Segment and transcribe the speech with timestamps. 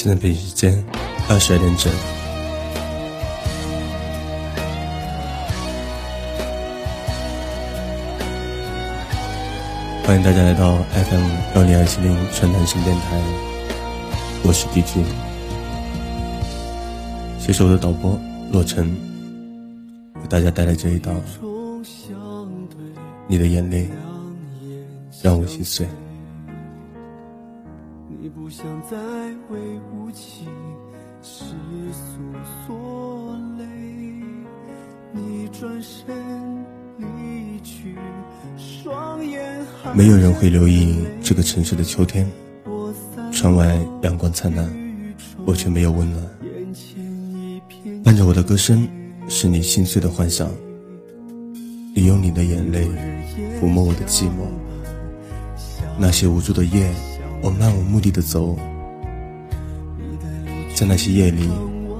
[0.00, 0.84] 现在北京时间
[1.28, 1.92] 二十二点整，
[10.04, 13.20] 欢迎大家来到 FM 幺零二七零川南新电台，
[14.44, 15.04] 我是 DJ，
[17.40, 18.16] 携手的导播
[18.52, 18.96] 洛尘，
[20.14, 21.12] 为大家带来这一档，
[23.26, 23.88] 你的眼泪
[25.20, 25.84] 让我心碎。
[28.48, 28.96] 不想再
[29.50, 29.60] 为
[29.92, 30.46] 无情
[31.22, 31.44] 世
[31.92, 32.18] 俗
[32.66, 33.66] 所累，
[35.12, 36.16] 你转身
[36.96, 37.94] 离去，
[38.56, 39.38] 双眼
[39.94, 42.26] 没有人会留意这个城市的秋天，
[43.30, 44.66] 窗外阳光灿烂，
[45.44, 46.24] 我却没有温暖。
[48.02, 48.88] 伴着我的歌声，
[49.28, 50.48] 是你心碎的幻想。
[51.94, 52.88] 你用你的眼泪
[53.60, 54.48] 抚摸我的寂寞，
[55.98, 56.90] 那些无助的夜。
[57.40, 58.56] 我漫无目的的走，
[60.74, 61.48] 在那些夜里，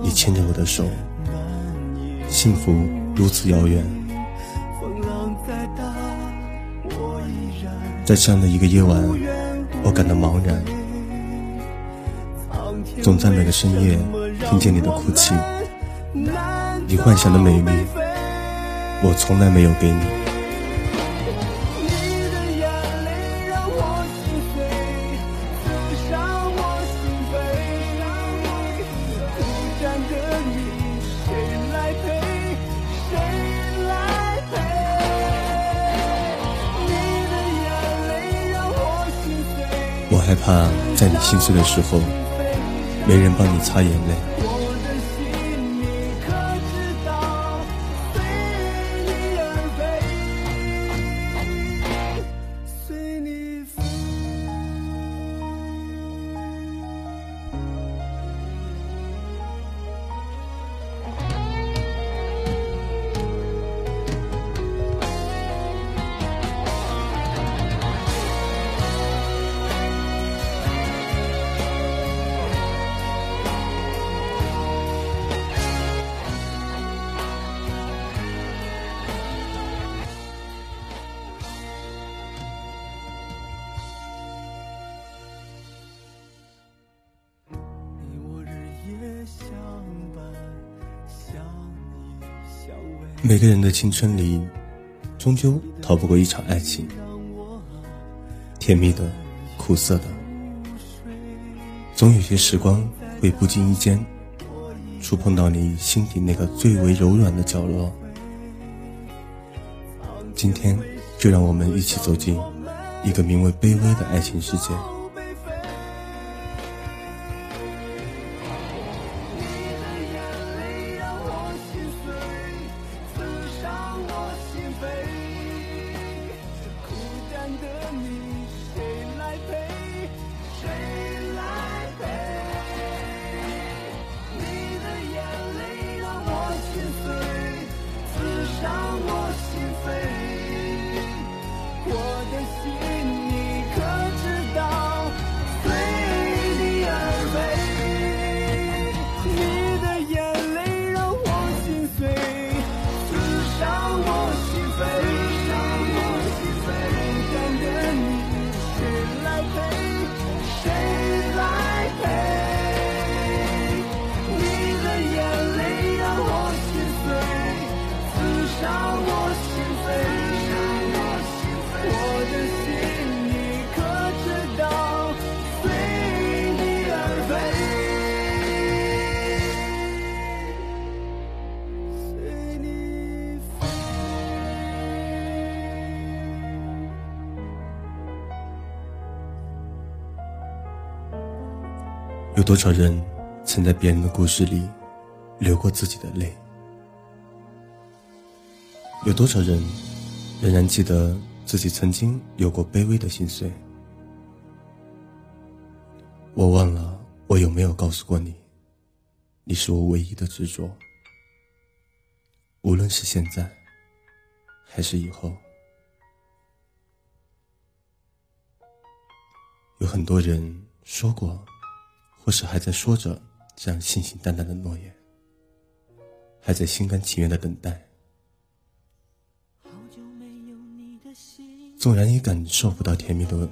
[0.03, 0.85] 你牵着我的手，
[2.29, 2.75] 幸福
[3.15, 3.85] 如此遥远。
[8.05, 9.03] 在这样的一个夜晚，
[9.83, 10.63] 我感到茫然，
[13.03, 13.99] 总在每个深夜
[14.49, 15.35] 听见你的哭泣，
[16.87, 17.71] 你幻想的美丽，
[19.03, 20.28] 我从来没有给你。
[40.29, 41.99] 害怕在你心碎的时候，
[43.07, 44.58] 没人帮你擦眼泪。
[93.29, 94.41] 每个人的青春里，
[95.19, 96.89] 终究逃不过一场爱情，
[98.59, 99.03] 甜蜜的，
[99.59, 100.05] 苦涩的，
[101.95, 102.83] 总有些时光
[103.21, 104.03] 会不经意间
[105.03, 107.93] 触碰到你心底那个最为柔软的角落。
[110.35, 110.79] 今天，
[111.19, 112.35] 就让我们一起走进
[113.05, 114.71] 一个名为卑微的爱情世界。
[192.49, 192.99] 多少人
[193.45, 194.67] 曾在别人的故事里
[195.39, 196.35] 流过自己的泪？
[199.05, 199.63] 有多少人
[200.41, 201.15] 仍然记得
[201.45, 203.53] 自己曾经有过卑微的心碎？
[206.33, 208.35] 我忘了我有没有告诉过你，
[209.45, 210.75] 你是我唯一的执着。
[212.63, 213.47] 无论是现在，
[214.65, 215.37] 还是以后，
[219.81, 221.45] 有很多人说过。
[222.29, 223.19] 或是还在说着
[223.57, 224.95] 这样信誓旦旦的诺言，
[226.43, 227.89] 还在心甘情愿的等待，
[231.79, 233.49] 纵然你感受不到甜蜜的吻，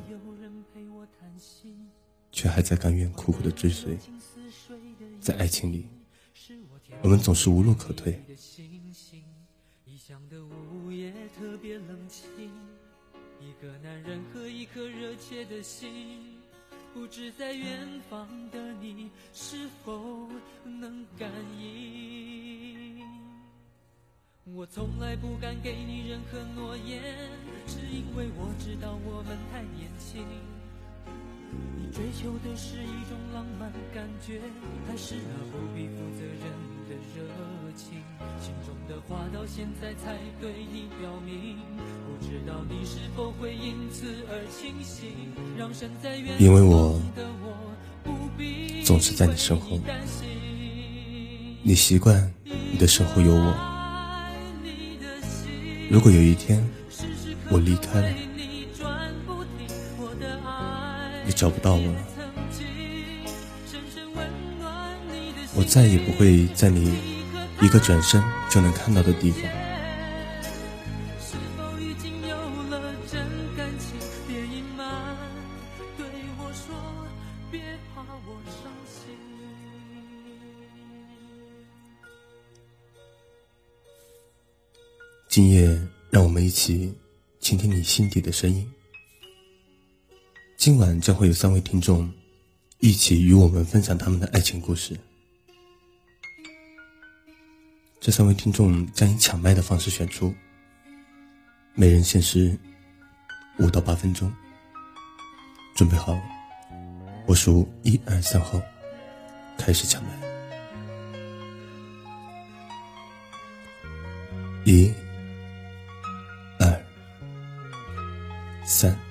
[2.30, 3.96] 却还在甘愿苦苦的追随。
[5.22, 5.88] 在爱情里，
[7.00, 8.22] 我们总是无路可退。
[13.40, 16.35] 一个男人和一颗热切的心。
[16.96, 20.30] 不知在远方的你是否
[20.64, 23.04] 能感应？
[24.54, 27.02] 我从来不敢给你任何诺言，
[27.66, 30.24] 是因为我知道我们太年轻。
[31.96, 34.38] 你追求的是一种浪漫感觉，
[34.86, 36.42] 还是那不必负责任
[36.90, 37.22] 的热
[37.74, 38.02] 情？
[38.38, 41.56] 心中的话到现在才对你表明，
[42.06, 45.32] 不知道你是否会因此而清醒。
[45.56, 46.46] 让身在远方
[47.14, 47.72] 的我
[48.04, 49.80] 不必总是在你身后，
[51.62, 53.54] 你习惯你的身后有我。
[55.90, 56.62] 如果有一天
[57.48, 58.14] 我离开了，
[61.26, 62.06] 你找不到我了，
[65.56, 67.16] 我再也不会在你。
[67.62, 69.40] 一个转身就能看到的地方。
[85.28, 85.80] 今夜，
[86.10, 86.94] 让我们一起
[87.40, 88.70] 倾听你心底的声音。
[90.56, 92.10] 今晚将会有三位听众
[92.80, 94.98] 一起与我们分享他们的爱情故事。
[98.00, 100.34] 这三位听众将以抢麦的方式选出，
[101.74, 102.58] 每人限时
[103.58, 104.32] 五到八分钟。
[105.74, 106.18] 准备好，
[107.26, 108.60] 我数一二三后，
[109.58, 110.10] 开始抢麦。
[114.64, 114.90] 一、
[116.58, 116.84] 二、
[118.64, 119.05] 三。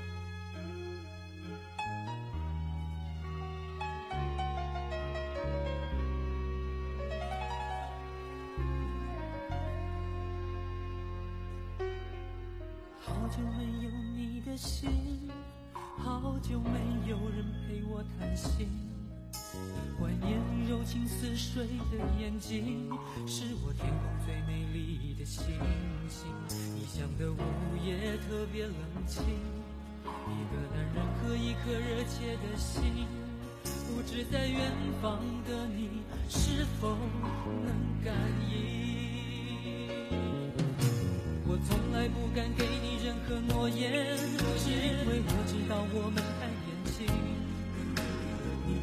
[23.27, 25.43] 是我天空最美丽的星
[26.07, 26.27] 星。
[26.77, 27.37] 异乡的午
[27.85, 28.73] 夜特别冷
[29.07, 29.23] 清，
[30.03, 33.07] 一个男人和一颗热切的心，
[33.63, 34.71] 不知在远
[35.01, 36.95] 方的你是否
[37.65, 37.73] 能
[38.03, 38.13] 感
[38.49, 38.53] 应？
[41.47, 44.17] 我从来不敢给你任何诺言，
[44.57, 46.44] 是因为我知道我们。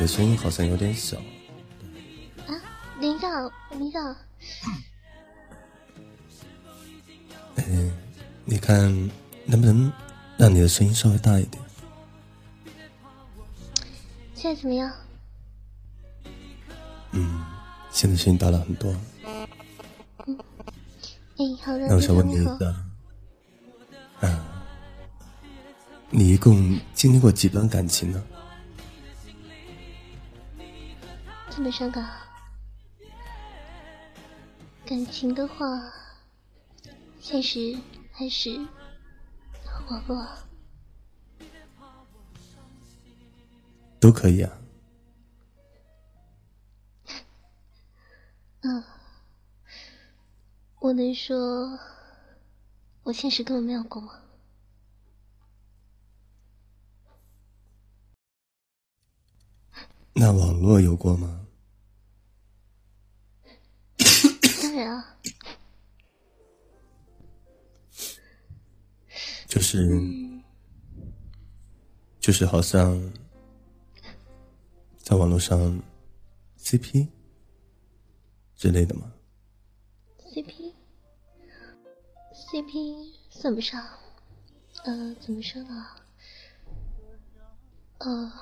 [0.00, 1.18] 的声音好像有点小。
[2.46, 2.56] 啊，
[3.00, 3.30] 林总，
[3.78, 4.16] 林总。
[7.56, 7.92] 嗯，
[8.46, 8.90] 你看
[9.44, 9.92] 能不能
[10.38, 11.62] 让你的声音稍微大一点？
[14.34, 14.90] 现在怎么样？
[17.12, 17.44] 嗯，
[17.92, 18.94] 现在声音大了很多。
[20.24, 20.38] 嗯，
[21.36, 22.74] 哎，好的，那我想问你一个。
[26.12, 28.20] 你一共经历过几段感情呢？
[31.60, 32.10] 这么伤感。
[34.86, 35.92] 感情的话，
[37.20, 37.76] 现实
[38.10, 38.66] 还是
[39.90, 40.26] 网络？
[44.00, 44.50] 都可以啊。
[48.62, 48.82] 嗯，
[50.78, 51.78] 我能说，
[53.02, 54.18] 我现实根本没有过吗？
[60.14, 61.36] 那网络有过吗？
[64.62, 64.89] 当然
[69.46, 70.00] 就是
[72.20, 73.12] 就是好像
[74.98, 75.82] 在网络上
[76.58, 77.08] CP
[78.54, 79.12] 之类的吗
[80.32, 80.72] ？CP
[82.32, 83.84] CP 算不上，
[84.84, 85.86] 呃，怎么说呢？
[87.98, 88.32] 呃，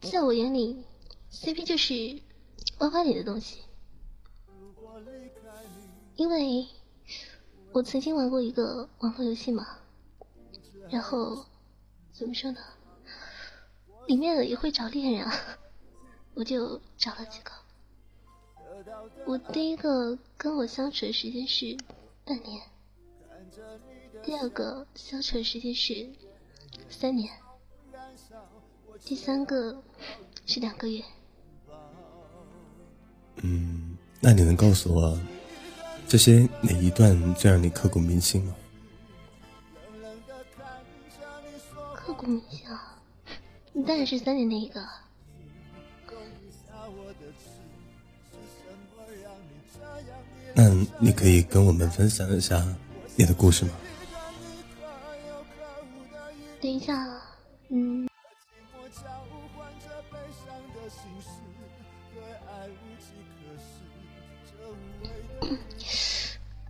[0.00, 0.84] 在我眼里。
[1.30, 2.22] CP 就是
[2.78, 3.62] 玩玩里的东西，
[6.16, 6.66] 因为
[7.72, 9.66] 我曾经玩过一个网络游戏嘛，
[10.90, 11.44] 然后
[12.12, 12.60] 怎么说呢？
[14.06, 15.32] 里面也会找恋人，啊，
[16.34, 17.50] 我就找了几个。
[19.26, 21.76] 我第一个跟我相处的时间是
[22.24, 22.62] 半年，
[24.22, 26.08] 第二个相处的时间是
[26.88, 27.32] 三年，
[29.04, 29.82] 第三个
[30.46, 31.02] 是两个月。
[33.42, 35.18] 嗯，那你能告诉我，
[36.06, 38.54] 这些哪一段最让你刻骨铭心吗？
[41.94, 42.96] 刻骨铭心啊，
[43.86, 44.86] 当然是三年那一个。
[50.54, 50.68] 那
[51.00, 52.64] 你可以跟我们分享一下
[53.16, 53.72] 你的故事吗？
[56.60, 57.20] 等一下，
[57.70, 58.08] 嗯。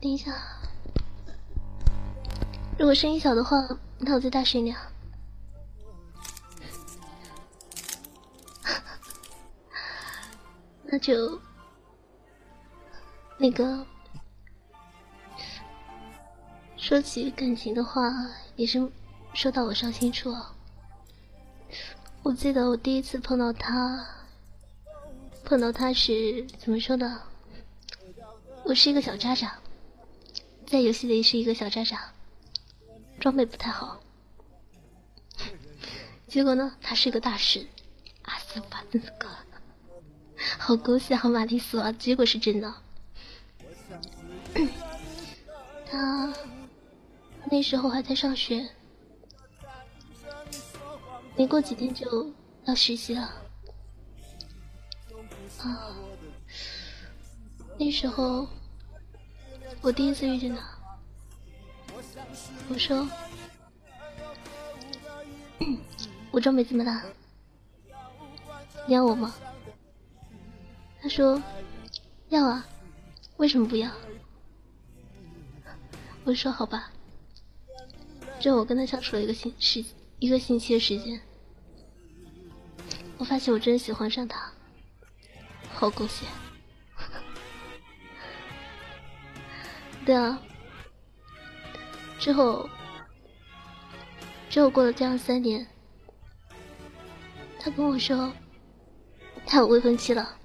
[0.05, 0.35] 等一下，
[2.79, 4.77] 如果声音小的话，那我再大声一点。
[10.85, 11.41] 那就
[13.39, 13.87] 那个
[16.77, 18.13] 说起感情的话，
[18.57, 18.87] 也是
[19.33, 20.49] 说到我伤心处哦。
[22.23, 24.07] 我记得我第一次碰到他，
[25.45, 27.23] 碰到他时怎么说的？
[28.65, 29.59] 我是一个小渣渣。
[30.75, 32.13] 在游戏里是一个小渣渣，
[33.21, 34.01] 装备不太好。
[36.27, 37.65] 结果呢，他是个大师，
[38.23, 39.29] 阿斯巴斯克，
[40.59, 41.93] 好狗血，好玛丽苏啊！
[41.93, 42.75] 结果是真的。
[45.89, 46.35] 他
[47.49, 48.69] 那时候还在上学，
[51.37, 53.23] 没过几天就要实习了。
[55.61, 55.95] 啊，
[57.79, 58.49] 那时候。
[59.85, 60.63] 我第一次遇见他，
[62.71, 63.07] 我说：
[66.33, 67.05] “我装备这么大，
[68.89, 69.35] 你要我吗？”
[71.03, 71.41] 他说
[72.31, 72.67] ：“要啊，
[73.37, 73.91] 为什么不要？”
[76.25, 76.91] 我说：“好吧。”
[78.41, 79.85] 之后我跟他相处了一个星时
[80.19, 81.21] 一个星期的时间，
[83.19, 84.51] 我发现我真喜欢上他，
[85.75, 86.25] 好狗血。
[90.05, 90.39] 对啊，
[92.19, 92.69] 之后，
[94.51, 95.67] 之后过了这样三年，
[97.59, 98.31] 他跟我说，
[99.47, 100.37] 他有未婚妻了。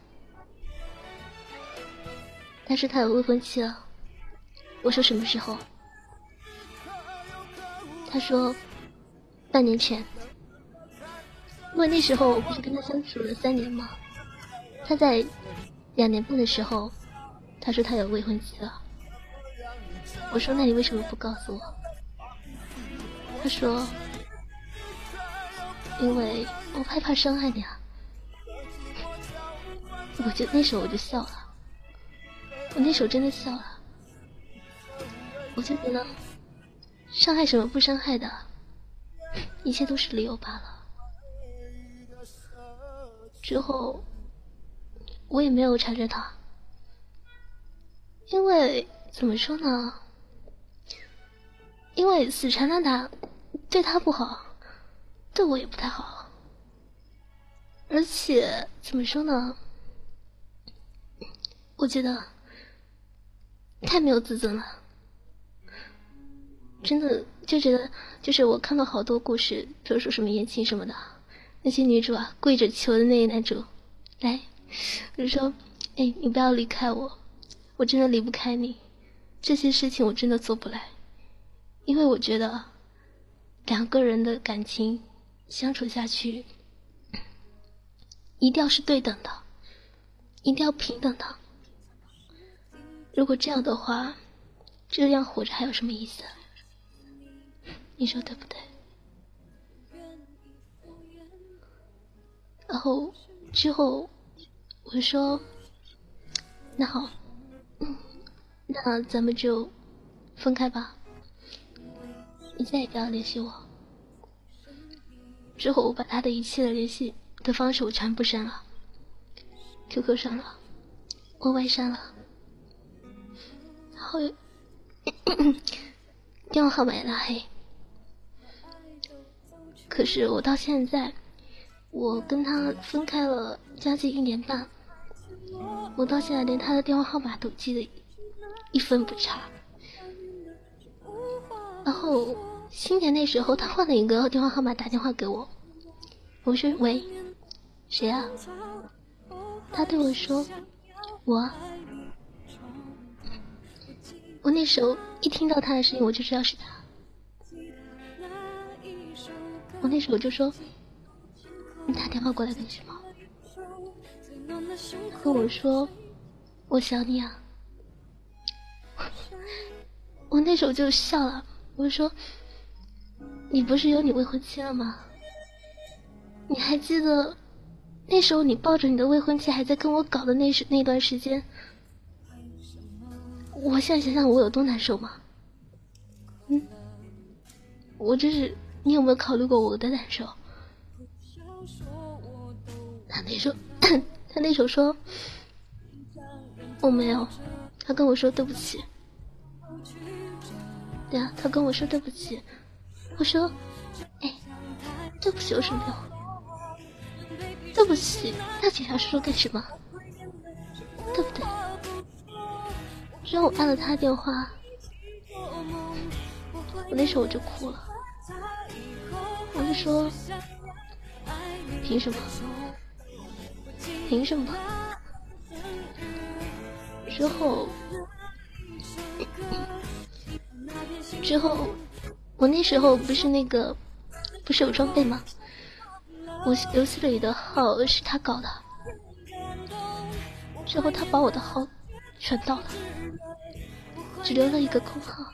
[2.65, 3.85] 但是他有未婚妻了，
[4.81, 5.57] 我说什么时候？
[8.09, 8.55] 他说，
[9.51, 10.03] 半年前。
[11.73, 13.89] 因为那时候我不是跟他相处了三年吗？
[14.85, 15.23] 他在
[15.95, 16.91] 两年半的时候，
[17.59, 18.81] 他说他有未婚妻了。
[20.31, 21.75] 我说：“那你为什么不告诉我？”
[23.41, 23.85] 他说
[25.99, 26.45] ：“因为
[26.75, 27.79] 我害怕伤害你啊。”
[30.23, 31.53] 我就那时候我就笑了，
[32.75, 33.79] 我那时候真的笑了，
[35.55, 36.05] 我就觉得
[37.09, 38.29] 伤害什么不伤害的，
[39.63, 40.75] 一切都是理由罢了。
[43.41, 44.03] 之后
[45.29, 46.29] 我也没有缠着他，
[48.27, 49.93] 因为怎么说呢？
[51.99, 53.11] 因为死缠烂打，
[53.69, 54.55] 对他不好，
[55.33, 56.29] 对我也不太好，
[57.89, 59.57] 而且怎么说呢？
[61.75, 62.23] 我觉得
[63.81, 64.65] 太没有自尊了，
[66.81, 67.91] 真的就觉得，
[68.21, 70.95] 就是我看到好多故事，比如说什么言情什么的，
[71.63, 73.65] 那些女主啊跪着求的那些男主，
[74.21, 74.39] 来，
[75.17, 75.53] 就说，
[75.97, 77.19] 哎，你不要离开我，
[77.75, 78.77] 我真的离不开你，
[79.41, 80.91] 这些事情我真的做不来。
[81.89, 82.65] 因为我觉得
[83.65, 85.01] 两个人的感情
[85.47, 86.45] 相处下去，
[88.37, 89.31] 一定要是对等的，
[90.43, 91.25] 一定要平等的。
[93.15, 94.15] 如果这样的话，
[94.87, 96.21] 这样活着还有什么意思？
[97.97, 98.59] 你说对不对？
[102.67, 103.11] 然后
[103.51, 104.07] 之后
[104.83, 105.41] 我说
[106.77, 107.09] ：“那好，
[108.67, 109.71] 那咱们就
[110.35, 110.95] 分开吧。”
[112.59, 113.53] 你再也不要联系我。
[115.57, 118.63] 之后我把他的一切的联系的方式我全部删了
[119.89, 120.57] ，QQ 删了
[121.39, 121.99] ，YY 删了，
[123.93, 124.19] 然后
[126.51, 127.41] 电话号码也拉黑。
[129.87, 131.13] 可是我到现在，
[131.91, 134.69] 我跟他分开了将近一年半，
[135.95, 137.89] 我到现在连他的电话号码都记得
[138.73, 139.49] 一分不差，
[141.85, 142.35] 然后。
[142.69, 145.47] 新年那时候，他换了一个电话号码打电话给我，
[146.43, 147.03] 我说喂，
[147.89, 148.25] 谁啊？
[149.71, 150.45] 他对我说
[151.25, 151.49] 我。
[154.41, 156.65] 我那时候一听到他的声音，我就知道是他。
[159.81, 160.51] 我那时候就说
[161.85, 162.95] ：“你打电话过来干什么？”
[165.13, 165.87] 和我说
[166.69, 167.39] ：“我想你啊。
[170.29, 171.45] ”我那时候就笑了，
[171.75, 172.09] 我说
[173.51, 174.97] ：“你不是有你未婚妻了吗？
[176.47, 177.35] 你还记得
[178.07, 181.43] 那时候你抱着你的未婚妻还在跟我搞的那时那段时间？”
[183.61, 185.11] 我现在想想，我有多难受吗？
[186.47, 186.61] 嗯，
[187.97, 190.25] 我这是你有没有考虑过我的难受？
[193.09, 193.55] 他那时候，
[194.29, 194.95] 他那时候说
[196.79, 197.27] 我没有，
[197.85, 198.79] 他跟我说对不起。
[201.09, 202.41] 对啊，他跟我说对不起。
[203.19, 203.51] 我说，
[204.21, 204.33] 哎，
[205.19, 205.93] 对不起有什么用？
[207.73, 209.61] 对不起，那警察叔叔干什么？
[211.13, 211.45] 对不对？
[213.29, 214.49] 然后我按了他电话，
[215.33, 217.83] 我那时候我就哭了，
[219.53, 220.09] 我就说，
[221.83, 222.17] 凭什么？
[224.07, 224.55] 凭什么？
[227.11, 227.67] 之后，
[231.21, 231.67] 之后，
[232.39, 233.75] 我那时候不是那个，
[234.45, 235.21] 不是有装备吗？
[236.45, 238.47] 我游戏里的号是他搞的，
[240.65, 241.67] 之后他把我的号
[242.17, 242.63] 全盗了。
[244.23, 245.33] 只留了一个空号，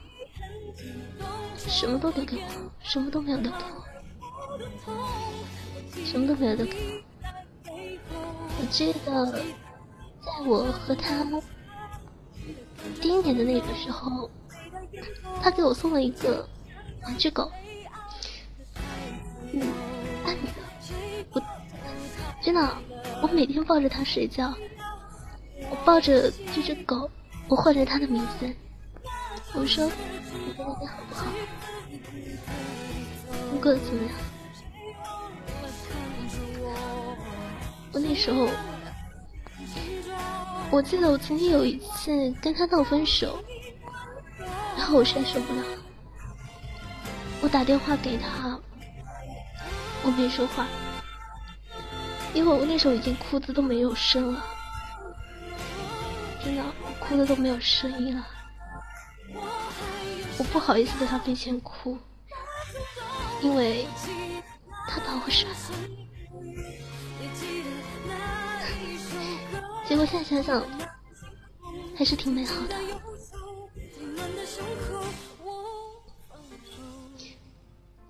[1.56, 3.84] 什么都留给我，什么都没有留给我，
[6.06, 7.04] 什么都没有留给
[7.66, 7.72] 我。
[8.60, 11.24] 我记得，在我和他
[13.00, 14.30] 第一年的那个时候，
[15.42, 16.48] 他给我送了一个
[17.06, 17.50] 玩具狗，
[19.54, 19.62] 嗯，
[20.26, 20.54] 爱你的，
[21.32, 21.42] 我
[22.42, 22.78] 真的，
[23.22, 24.54] 我每天抱着它睡觉，
[25.70, 27.10] 我抱着这只狗，
[27.48, 28.54] 我唤着它的名字。
[29.54, 29.90] 我说
[30.46, 31.26] ：“你在那边好不好？
[33.54, 34.12] 你过得怎么样？”
[37.94, 38.50] 我那时候，
[40.70, 43.40] 我记得我曾经有一次跟他闹分手，
[44.78, 45.64] 然后我实在受不了，
[47.46, 48.60] 我打电话给他，
[50.02, 50.66] 我没说话，
[52.34, 54.44] 因为我那时候已经哭的都没有声了，
[56.44, 58.28] 真的，我哭的都没有声音了。
[60.40, 62.00] 我不好意思在他面前哭，
[63.44, 63.86] 因为
[64.88, 65.56] 他把我甩了。
[69.88, 70.66] 结果现在想想，
[71.96, 72.76] 还是挺美好的。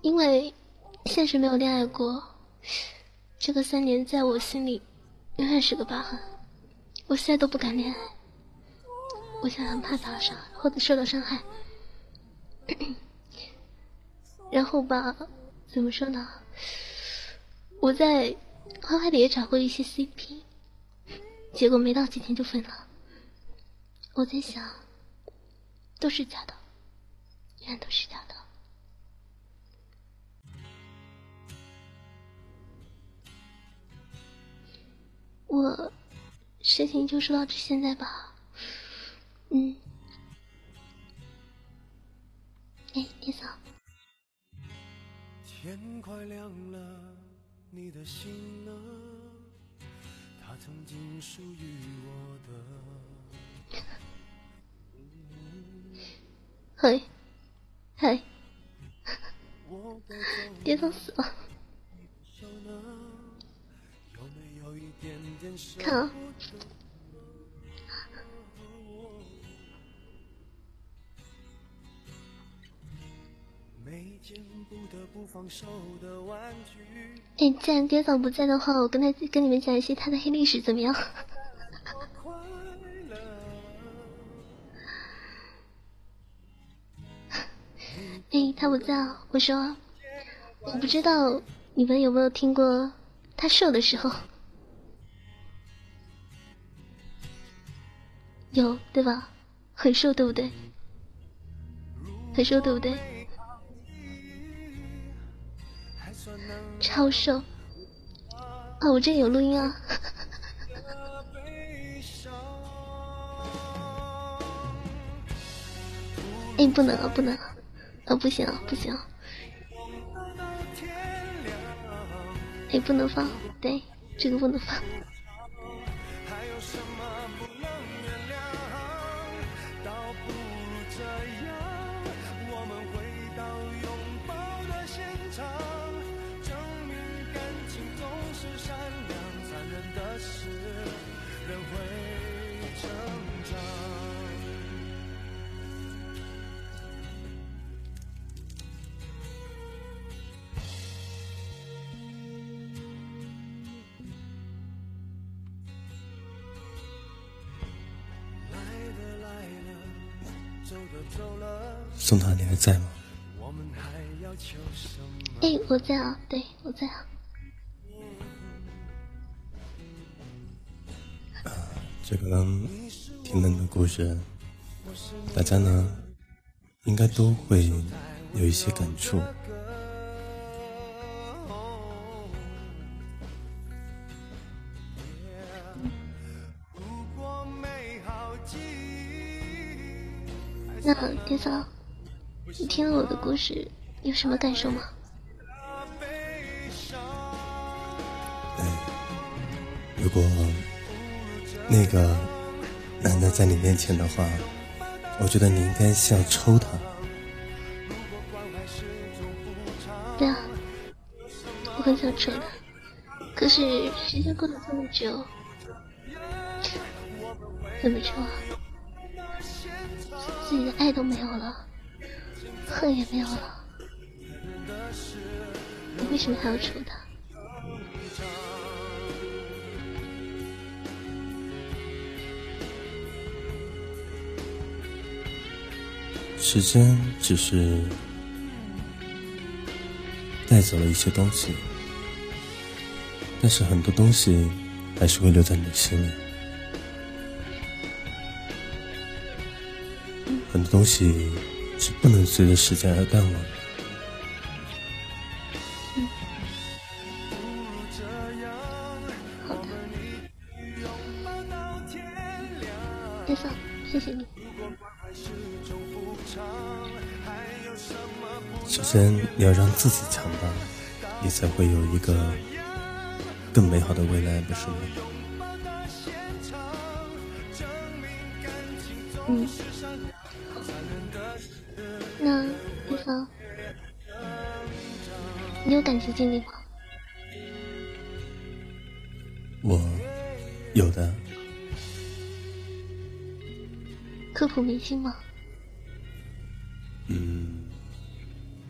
[0.06, 0.54] 因为
[1.06, 2.22] 现实没有恋爱过，
[3.40, 4.80] 这个三年在我心里
[5.34, 6.16] 永远是个疤痕。
[7.08, 7.98] 我现在都不敢恋爱，
[9.42, 11.42] 我现在很怕遭伤或者受到伤害。
[14.52, 15.16] 然后吧，
[15.66, 16.28] 怎么说呢？
[17.80, 18.36] 我在
[18.84, 20.42] 花花里也找过一些 CP，
[21.52, 22.86] 结果没到几天就分了。
[24.14, 24.70] 我在想，
[25.98, 26.54] 都是假的，
[27.58, 28.36] 全都是假的。
[35.56, 35.90] 我
[36.60, 38.34] 事情就说到这现在吧，
[39.48, 39.74] 嗯。
[42.92, 43.46] 哎，别走。
[45.46, 46.78] 天快亮了，
[47.70, 48.72] 你的心呢？
[50.44, 52.36] 它曾经属于我
[53.72, 53.80] 的。
[56.76, 57.02] 嘿，
[57.96, 58.20] 嘿，
[60.62, 61.34] 别走死了。
[65.78, 66.10] 看啊。
[77.38, 80.92] 哎，既然爹嫂不在的话，我跟他跟你们讲一些他的黑历史，怎么样？
[88.32, 88.94] 哎，他不在，
[89.30, 89.76] 我说，
[90.60, 91.40] 我不知道
[91.74, 92.92] 你们有没有听过
[93.36, 94.10] 他瘦的时候，
[98.56, 99.28] 有对吧？
[99.74, 100.50] 很瘦，对不对？
[102.34, 102.96] 很瘦，对不对？
[106.80, 108.90] 超瘦啊！
[108.90, 109.76] 我这有录音啊！
[116.58, 117.36] 哎，不能啊，不能
[118.06, 118.16] 啊！
[118.16, 118.96] 不行啊，不行！
[122.70, 123.28] 哎，哎，不能放，
[123.60, 123.82] 对，
[124.18, 124.82] 这个不能放。
[161.98, 162.88] 宋涛，你还在吗？
[165.42, 167.06] 哎，我在啊，对我在啊。
[171.44, 171.50] 啊，
[172.04, 172.46] 这个
[173.24, 174.16] 挺冷的故事，
[175.34, 175.96] 大家呢
[176.84, 177.70] 应该都会
[178.34, 179.20] 有一些感触。
[192.58, 193.66] 你听了我的故事，
[194.02, 194.82] 有什么感受吗？
[199.98, 200.22] 如果
[201.68, 202.16] 那个
[203.02, 204.24] 男的在你面前的话，
[205.18, 206.68] 我觉得你应该先要抽他。
[210.16, 210.36] 对啊，
[211.76, 212.42] 我很想抽他，
[213.34, 215.24] 可是时间过了这么久，
[217.82, 218.28] 怎么抽啊？
[220.48, 221.66] 自己的爱都没有了，
[222.68, 223.64] 恨也没有了，
[225.98, 226.96] 你为什么还要抽他？
[236.38, 237.82] 时间只是
[240.48, 241.56] 带走了一些东西，
[243.42, 244.48] 但是很多东西
[245.00, 246.08] 还是会留在你的心里。
[250.66, 251.30] 东西
[251.78, 253.38] 是不能随着时间而淡忘的。
[259.46, 259.68] 好的，
[263.26, 263.48] 叶嫂，
[263.90, 264.26] 谢谢你。
[268.68, 270.48] 首先，你要让自己强大，
[271.22, 272.32] 你才会有一个
[273.52, 274.74] 更美好的未来，不是吗？
[279.28, 279.48] 嗯。
[285.66, 286.46] 你有感情经历吗？
[289.64, 289.80] 我
[290.74, 291.12] 有的。
[294.32, 295.16] 刻骨铭心吗？
[297.08, 297.64] 嗯，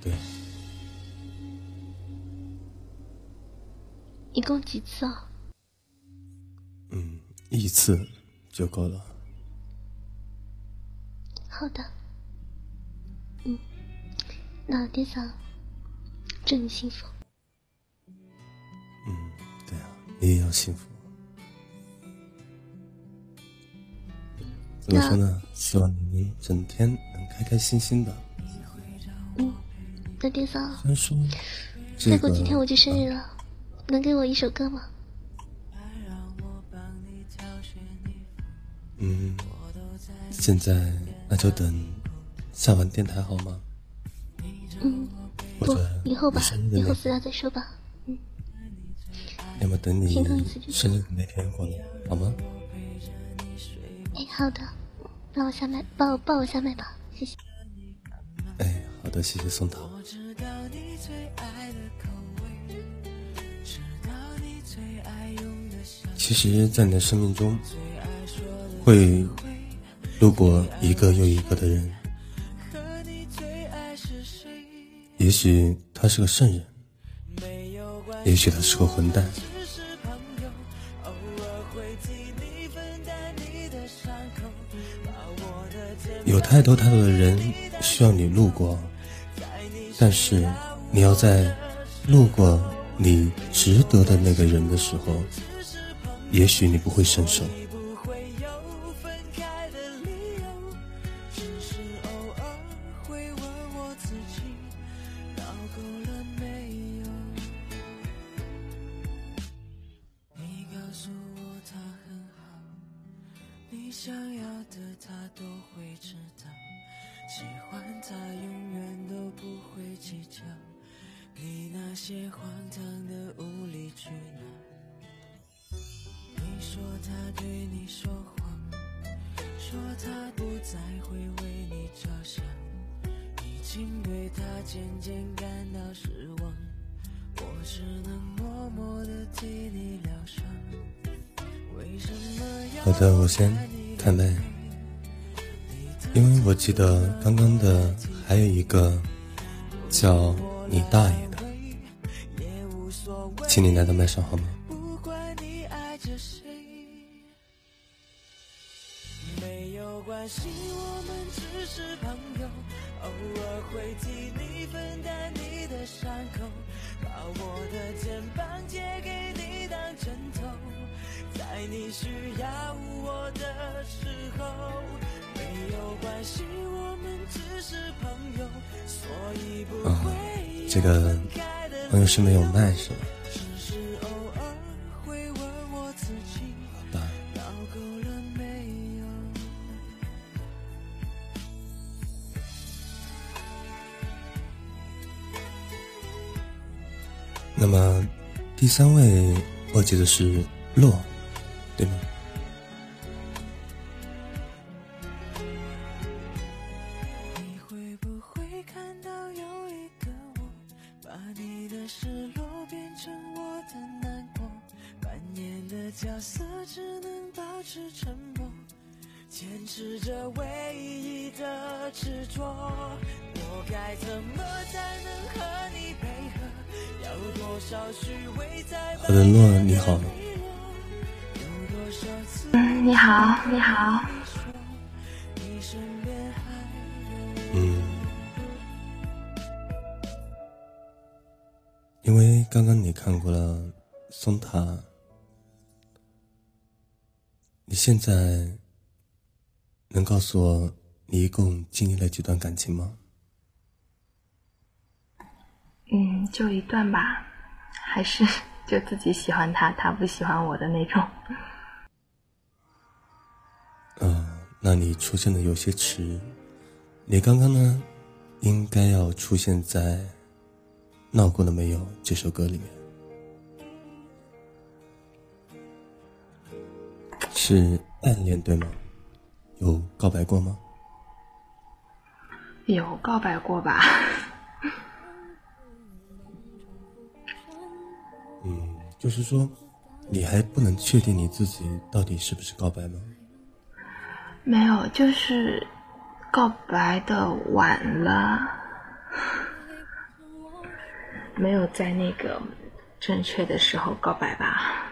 [0.00, 0.10] 对。
[4.32, 5.28] 一共几次啊？
[6.92, 8.08] 嗯，一次
[8.48, 9.04] 就够了。
[11.50, 11.84] 好的。
[13.44, 13.58] 嗯，
[14.66, 15.20] 那爹嫂，
[16.46, 17.04] 祝你幸福。
[19.08, 19.32] 嗯，
[19.68, 20.86] 对啊，你也要幸福。
[24.80, 25.42] 怎么说呢？
[25.54, 28.16] 希望你整天能开开心心的。
[29.38, 29.52] 嗯，
[30.20, 30.60] 那爹嫂，
[30.94, 31.18] 说，
[31.98, 33.28] 再过几天我就生日了，
[33.88, 34.82] 能给我一首歌吗？
[38.98, 39.36] 嗯，
[40.30, 40.92] 现在
[41.28, 41.84] 那就等
[42.52, 43.60] 下完电台好吗？
[44.80, 45.08] 嗯，
[45.66, 46.40] 不，以后吧，
[46.72, 47.74] 以后私下再说吧。
[48.06, 48.16] 嗯，
[49.60, 50.14] 要么等你
[50.70, 51.72] 生日那天过来
[52.08, 52.32] 好吗？
[54.14, 54.60] 哎，好的，
[55.34, 57.36] 帮我下麦，帮我帮我下麦吧，谢谢。
[58.58, 59.90] 哎，好的，谢谢宋涛。
[66.16, 67.56] 其实，在你的生命中，
[68.82, 69.24] 会
[70.18, 71.94] 路过一个又一个的人，
[75.18, 76.62] 也许他是个圣人，
[78.24, 79.24] 也许他是个混蛋。
[86.24, 87.38] 有太多太多的人
[87.80, 88.78] 需要你路过，
[89.98, 90.46] 但是
[90.90, 91.56] 你要在
[92.06, 92.60] 路过
[92.96, 95.22] 你值得的那个人的时候，
[96.30, 97.44] 也许你不会伸手。
[181.90, 182.96] 朋友是没有麦是吧？
[186.92, 187.00] 好吧，
[197.54, 198.06] 那么
[198.56, 199.34] 第三位
[199.72, 200.42] 我记得是
[200.74, 201.00] 洛，
[201.76, 201.92] 对吗？
[247.86, 248.12] 现在
[249.90, 250.74] 能告诉我
[251.06, 252.98] 你一共经历了几段感情吗？
[255.92, 257.24] 嗯，就一段吧，
[257.70, 258.24] 还是
[258.66, 261.00] 就自己喜欢他，他不喜欢我的那种。
[264.00, 266.20] 嗯， 那你出现的有些迟，
[267.04, 267.80] 你刚刚呢，
[268.40, 269.80] 应该要出现在
[271.12, 272.75] 《闹过了没有》这首歌里面。
[277.46, 278.66] 是暗恋对吗？
[279.60, 280.58] 有告白过吗？
[282.66, 283.80] 有告白过吧？
[288.42, 289.48] 嗯，就是说，
[290.10, 292.98] 你还不能确定你自己到底是不是告白吗？
[294.42, 295.64] 没有，就是
[296.32, 298.40] 告白的晚了，
[301.36, 302.42] 没有在那个
[302.98, 304.85] 正确的时候告白吧？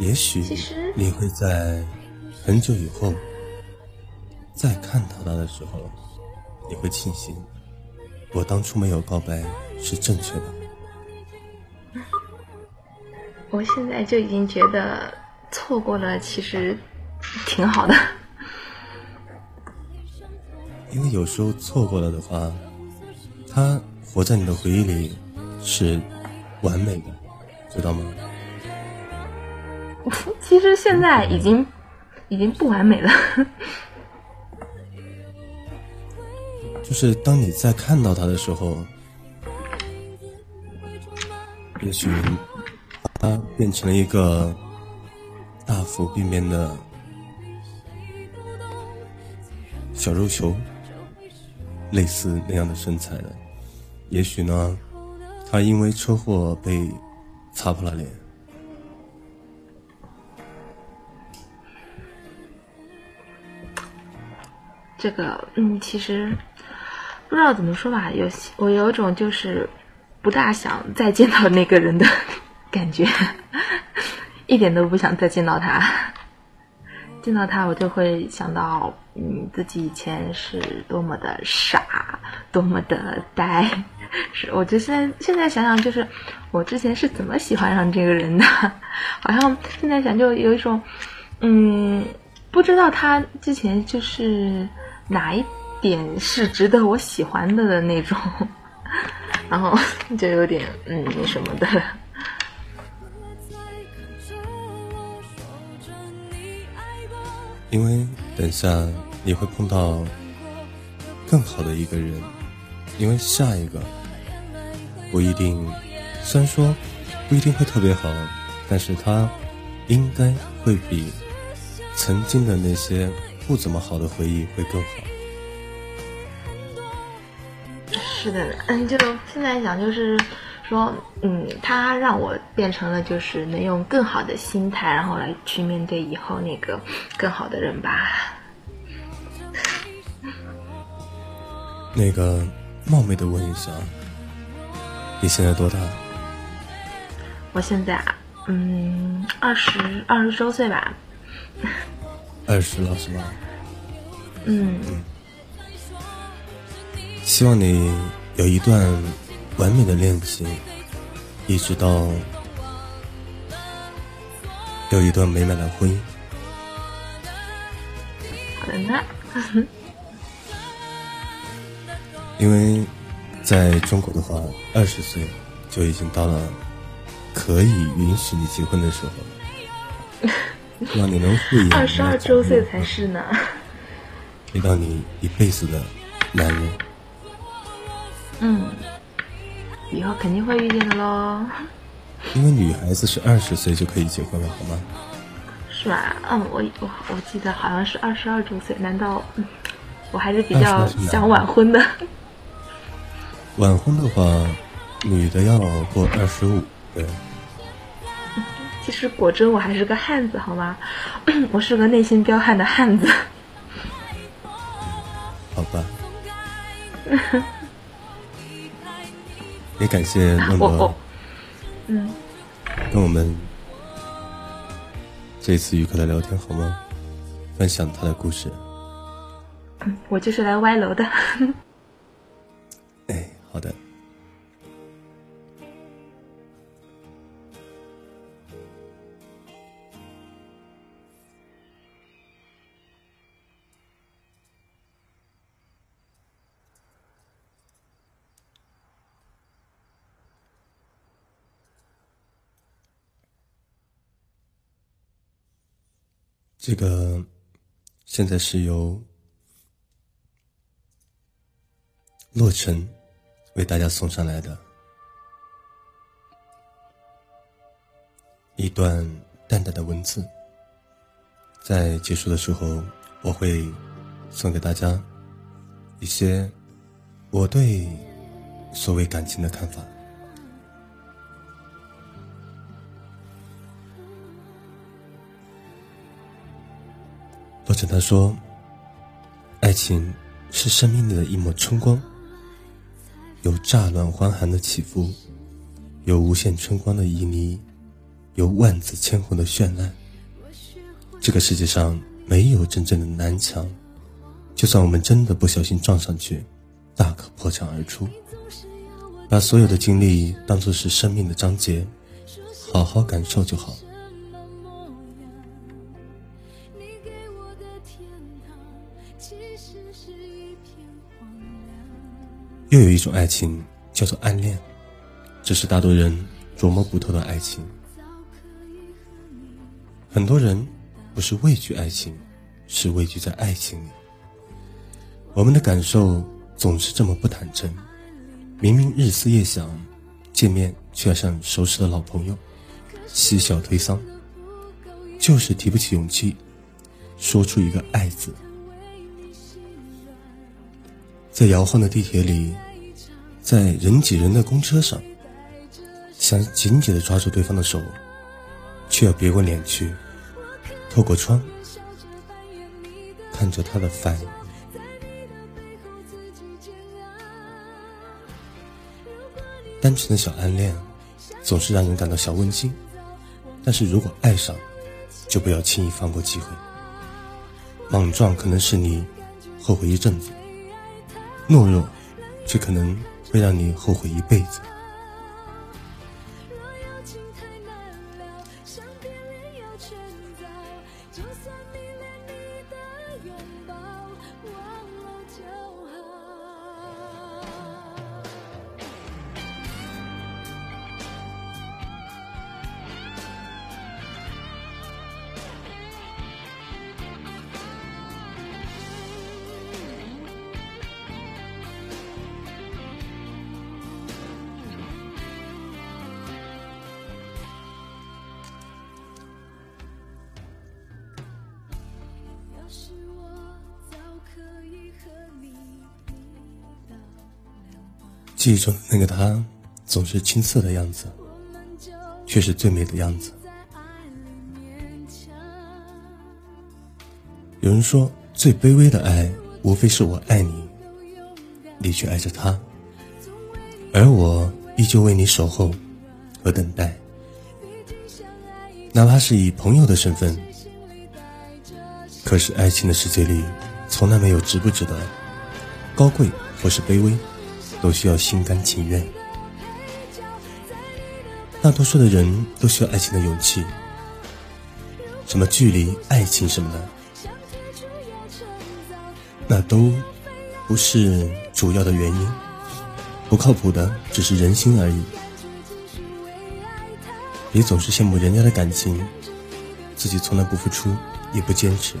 [0.00, 0.42] 也许
[0.94, 1.84] 你会在
[2.42, 3.12] 很久以后
[4.54, 5.78] 再看到他的时候，
[6.70, 7.36] 你会庆幸
[8.32, 9.44] 我当初没有告白
[9.78, 10.42] 是正确的。
[13.50, 15.12] 我现在就已经觉得
[15.50, 16.74] 错过了，其实
[17.46, 17.94] 挺好的。
[20.92, 22.50] 因为有时候错过了的话，
[23.52, 25.14] 他活在你的回忆里
[25.62, 26.00] 是
[26.62, 27.10] 完美的，
[27.68, 28.02] 知道吗？
[30.50, 31.64] 其实现在已经
[32.28, 33.08] 已经不完美了。
[36.82, 38.76] 就是当你再看到他的时候，
[41.82, 42.10] 也许
[43.20, 44.52] 他变成了一个
[45.64, 46.76] 大腹便便的
[49.94, 50.52] 小肉球，
[51.92, 53.32] 类似那样的身材的。
[54.08, 54.76] 也许呢，
[55.48, 56.90] 他因为车祸被
[57.52, 58.19] 擦破了脸。
[65.00, 66.30] 这个，嗯，其实
[67.28, 69.68] 不知道怎么说吧，有我有种就是
[70.20, 72.06] 不大想再见到那个人的
[72.70, 73.06] 感觉，
[74.46, 75.82] 一点都不想再见到他。
[77.22, 80.58] 见到他，我就会想到，嗯，自己以前是
[80.88, 81.82] 多么的傻，
[82.50, 83.68] 多么的呆。
[84.32, 86.06] 是，我就现在现在想想，就是
[86.50, 88.44] 我之前是怎么喜欢上这个人的，
[89.20, 90.80] 好像现在想就有一种，
[91.40, 92.02] 嗯，
[92.50, 94.66] 不知道他之前就是
[95.10, 95.44] 哪一
[95.80, 98.16] 点是值得我喜欢的的那种，
[99.50, 99.76] 然后
[100.16, 101.66] 就有点嗯那什么的。
[107.70, 108.68] 因为等下
[109.24, 110.04] 你会碰到
[111.28, 112.20] 更好的一个人，
[112.98, 113.80] 因为下一个
[115.10, 115.68] 不一定，
[116.22, 116.74] 虽然说
[117.28, 118.08] 不一定会特别好，
[118.68, 119.28] 但是他
[119.86, 120.32] 应该
[120.64, 121.12] 会比
[121.94, 123.08] 曾经的那些
[123.46, 124.88] 不怎么好的回忆会更好。
[127.92, 128.96] 是的，嗯，就
[129.32, 130.18] 现在想就是
[130.68, 136.78] 说，嗯，他让我变成了就是能用更好的心态，然后来去面对以后那个
[137.16, 138.34] 更好的人吧。
[141.94, 142.46] 那个
[142.84, 143.72] 冒昧的问一下，
[145.20, 145.78] 你现在多大？
[147.52, 148.14] 我现在啊，
[148.46, 150.92] 嗯，二十二十周岁吧。
[152.50, 153.22] 二十了是吧？
[154.44, 154.80] 嗯，
[157.22, 157.94] 希望你
[158.34, 158.76] 有一段
[159.56, 160.44] 完美的恋情，
[161.46, 162.08] 一直到
[164.90, 165.96] 有一段美满的婚姻。
[168.60, 169.00] 好的呢。
[172.40, 172.84] 因为
[173.44, 174.42] 在中国的话，
[174.74, 175.24] 二十岁
[175.70, 176.42] 就已经到了
[177.32, 179.12] 可以允许你结婚的时候
[180.28, 180.34] 了。
[180.86, 183.22] 希望你能护养二十二周岁才是呢。
[184.52, 185.80] 陪到你一辈子的
[186.32, 186.70] 男人。
[188.40, 188.66] 嗯，
[189.92, 191.44] 以后肯定会遇见的喽。
[192.34, 194.80] 因为女孩子是二十岁就可以结婚了，好吗？
[195.70, 196.16] 是吧？
[196.28, 199.44] 嗯，我我我记得好像是二十二周岁，难道、嗯、
[200.10, 201.82] 我还是比较想晚婚的？
[203.56, 204.22] 晚婚的话，
[205.04, 205.58] 女的要
[205.92, 206.62] 过二十五，
[206.94, 207.04] 对。
[208.90, 210.76] 其实果真我还是个汉子，好吗？
[211.52, 213.06] 我是个内心彪悍的汉子。
[215.54, 215.84] 好吧。
[219.78, 220.94] 也感谢诺诺，
[221.86, 222.10] 嗯，
[222.92, 223.32] 跟我们
[225.40, 226.76] 这次愉快的聊天，好吗？
[227.56, 228.50] 分享他的故事。
[229.84, 231.04] 嗯，我就是来歪楼的。
[233.06, 233.72] 哎，好的。
[256.70, 257.20] 这个
[258.04, 259.02] 现在是由
[262.32, 262.88] 洛尘
[263.56, 264.56] 为大家送上来的
[268.54, 269.04] 一段
[269.48, 270.24] 淡淡的文字，
[271.60, 272.80] 在结束的时候，
[273.22, 273.68] 我会
[274.30, 275.02] 送给大家
[275.98, 276.48] 一些
[277.32, 277.84] 我对
[278.72, 279.82] 所谓感情的看法。
[287.70, 288.36] 洛尘他说
[289.62, 290.12] ：“爱情
[290.50, 292.02] 是生命的一抹春光，
[293.42, 295.08] 有乍暖还寒的起伏，
[296.04, 297.56] 有无限春光的旖旎。”
[298.34, 299.88] 有万紫千红的绚烂。
[301.20, 303.64] 这个世界上没有真正的南墙，
[304.56, 306.44] 就算我们真的不小心撞上去，
[306.96, 308.08] 大可破墙而出。
[309.28, 311.86] 把所有的经历当作是生命的章节，
[312.72, 313.76] 好好感受就好。
[322.70, 323.62] 又有一种爱情
[323.92, 324.56] 叫做暗恋，
[325.42, 326.16] 这是大多人
[326.56, 327.64] 琢磨不透的爱情。
[330.08, 330.66] 很多人
[331.14, 332.16] 不是畏惧爱情，
[332.68, 333.88] 是畏惧在爱情里。
[335.34, 336.24] 我们的感受
[336.56, 337.72] 总是这么不坦诚，
[338.60, 339.68] 明明日思夜想，
[340.32, 342.36] 见面却要像熟识的老朋友，
[343.06, 343.98] 嬉笑推搡，
[345.18, 346.36] 就是提不起勇气
[347.16, 348.32] 说出一个“爱”字。
[351.40, 352.54] 在摇晃的地铁里，
[353.40, 355.00] 在人挤人的公车上，
[356.18, 357.80] 想紧紧的抓住对方的手。
[358.90, 359.90] 却要别过脸去，
[360.90, 361.40] 透过窗
[363.32, 364.20] 看着他的反。
[369.80, 370.76] 单纯的小暗恋，
[371.42, 372.70] 总是让人感到小温馨。
[373.64, 374.54] 但是如果爱上，
[375.26, 376.48] 就不要轻易放过机会。
[377.88, 379.02] 莽撞可能是你
[379.62, 380.30] 后悔一阵子，
[381.50, 381.84] 懦弱
[382.46, 382.96] 却可能
[383.32, 384.60] 会让你后悔一辈子。
[428.40, 429.44] 记忆中的那个他，
[429.84, 431.04] 总是青涩的样子，
[432.24, 433.32] 却是最美的样子。
[437.60, 439.30] 有人说，最卑微的爱，
[439.60, 440.54] 无非是我爱你，
[441.76, 442.58] 你却爱着他，
[443.92, 445.70] 而我依旧为你守候
[446.42, 446.96] 和等待。
[448.90, 450.34] 哪怕是以朋友的身份，
[452.24, 453.44] 可是爱情的世界里，
[453.86, 454.98] 从来没有值不值得，
[455.94, 456.30] 高贵
[456.62, 457.14] 或是卑微。
[457.82, 459.06] 都需要心甘情愿。
[461.62, 463.64] 大多数的人都需要爱情的勇气。
[465.26, 466.88] 什么距离、爱情什么的，
[469.46, 469.92] 那都
[470.66, 472.28] 不是主要的原因。
[473.28, 475.02] 不靠谱的只是人心而已。
[477.52, 479.00] 别总是羡慕人家的感情，
[479.94, 480.92] 自己从来不付出，
[481.32, 481.94] 也不坚持。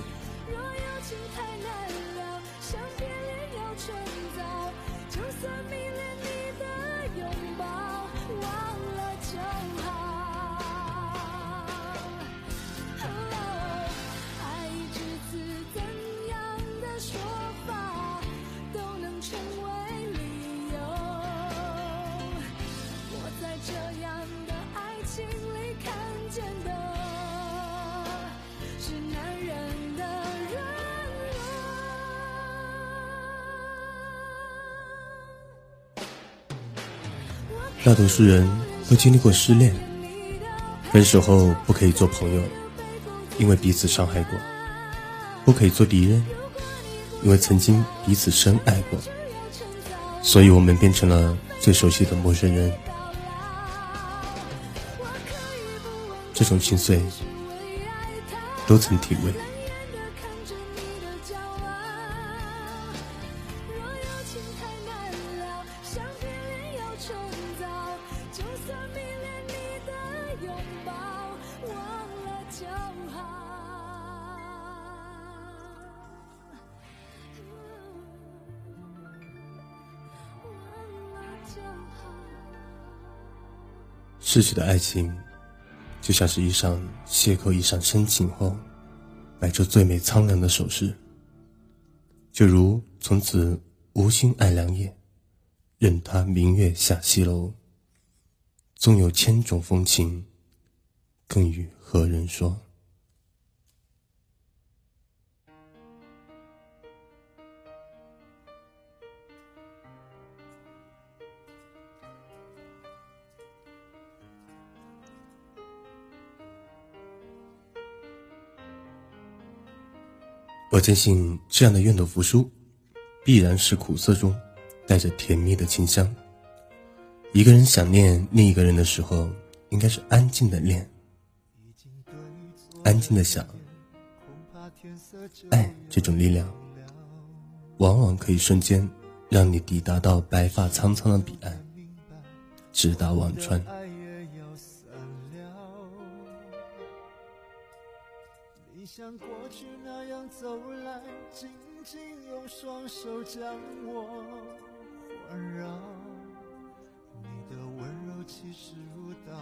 [38.00, 38.48] 多数人
[38.88, 39.76] 都经历过失恋，
[40.90, 42.42] 分手后不可以做朋友，
[43.36, 44.38] 因为彼此伤害过；
[45.44, 46.24] 不可以做敌人，
[47.22, 48.98] 因为曾经彼此深爱过。
[50.22, 52.72] 所以我们变成了最熟悉的陌生人。
[56.32, 57.02] 这种心碎，
[58.66, 59.49] 都曾体味。
[84.40, 85.14] 逝去的爱情，
[86.00, 88.56] 就像是一场邂逅，一场深情后，
[89.38, 90.96] 摆出最美苍凉的手势。
[92.32, 93.60] 就如从此
[93.92, 94.96] 无心爱良夜，
[95.76, 97.52] 任他明月下西楼。
[98.76, 100.24] 纵有千种风情，
[101.26, 102.58] 更与何人说？
[120.70, 122.48] 我坚信，这样的愿赌服输，
[123.24, 124.32] 必然是苦涩中
[124.86, 126.08] 带着甜蜜的清香。
[127.32, 129.28] 一个人想念另一个人的时候，
[129.70, 130.88] 应该是安静的念，
[132.84, 133.44] 安静的想。
[135.50, 136.48] 爱这种力量，
[137.78, 138.88] 往往可以瞬间
[139.28, 141.66] 让你抵达到白发苍苍的彼岸，
[142.72, 143.60] 直达忘川。
[148.86, 149.66] 像过去
[150.30, 151.50] 走来，紧
[151.82, 152.00] 紧
[152.30, 154.24] 用双手将我
[155.28, 155.66] 环绕。
[157.20, 159.32] 你的温柔气势如刀，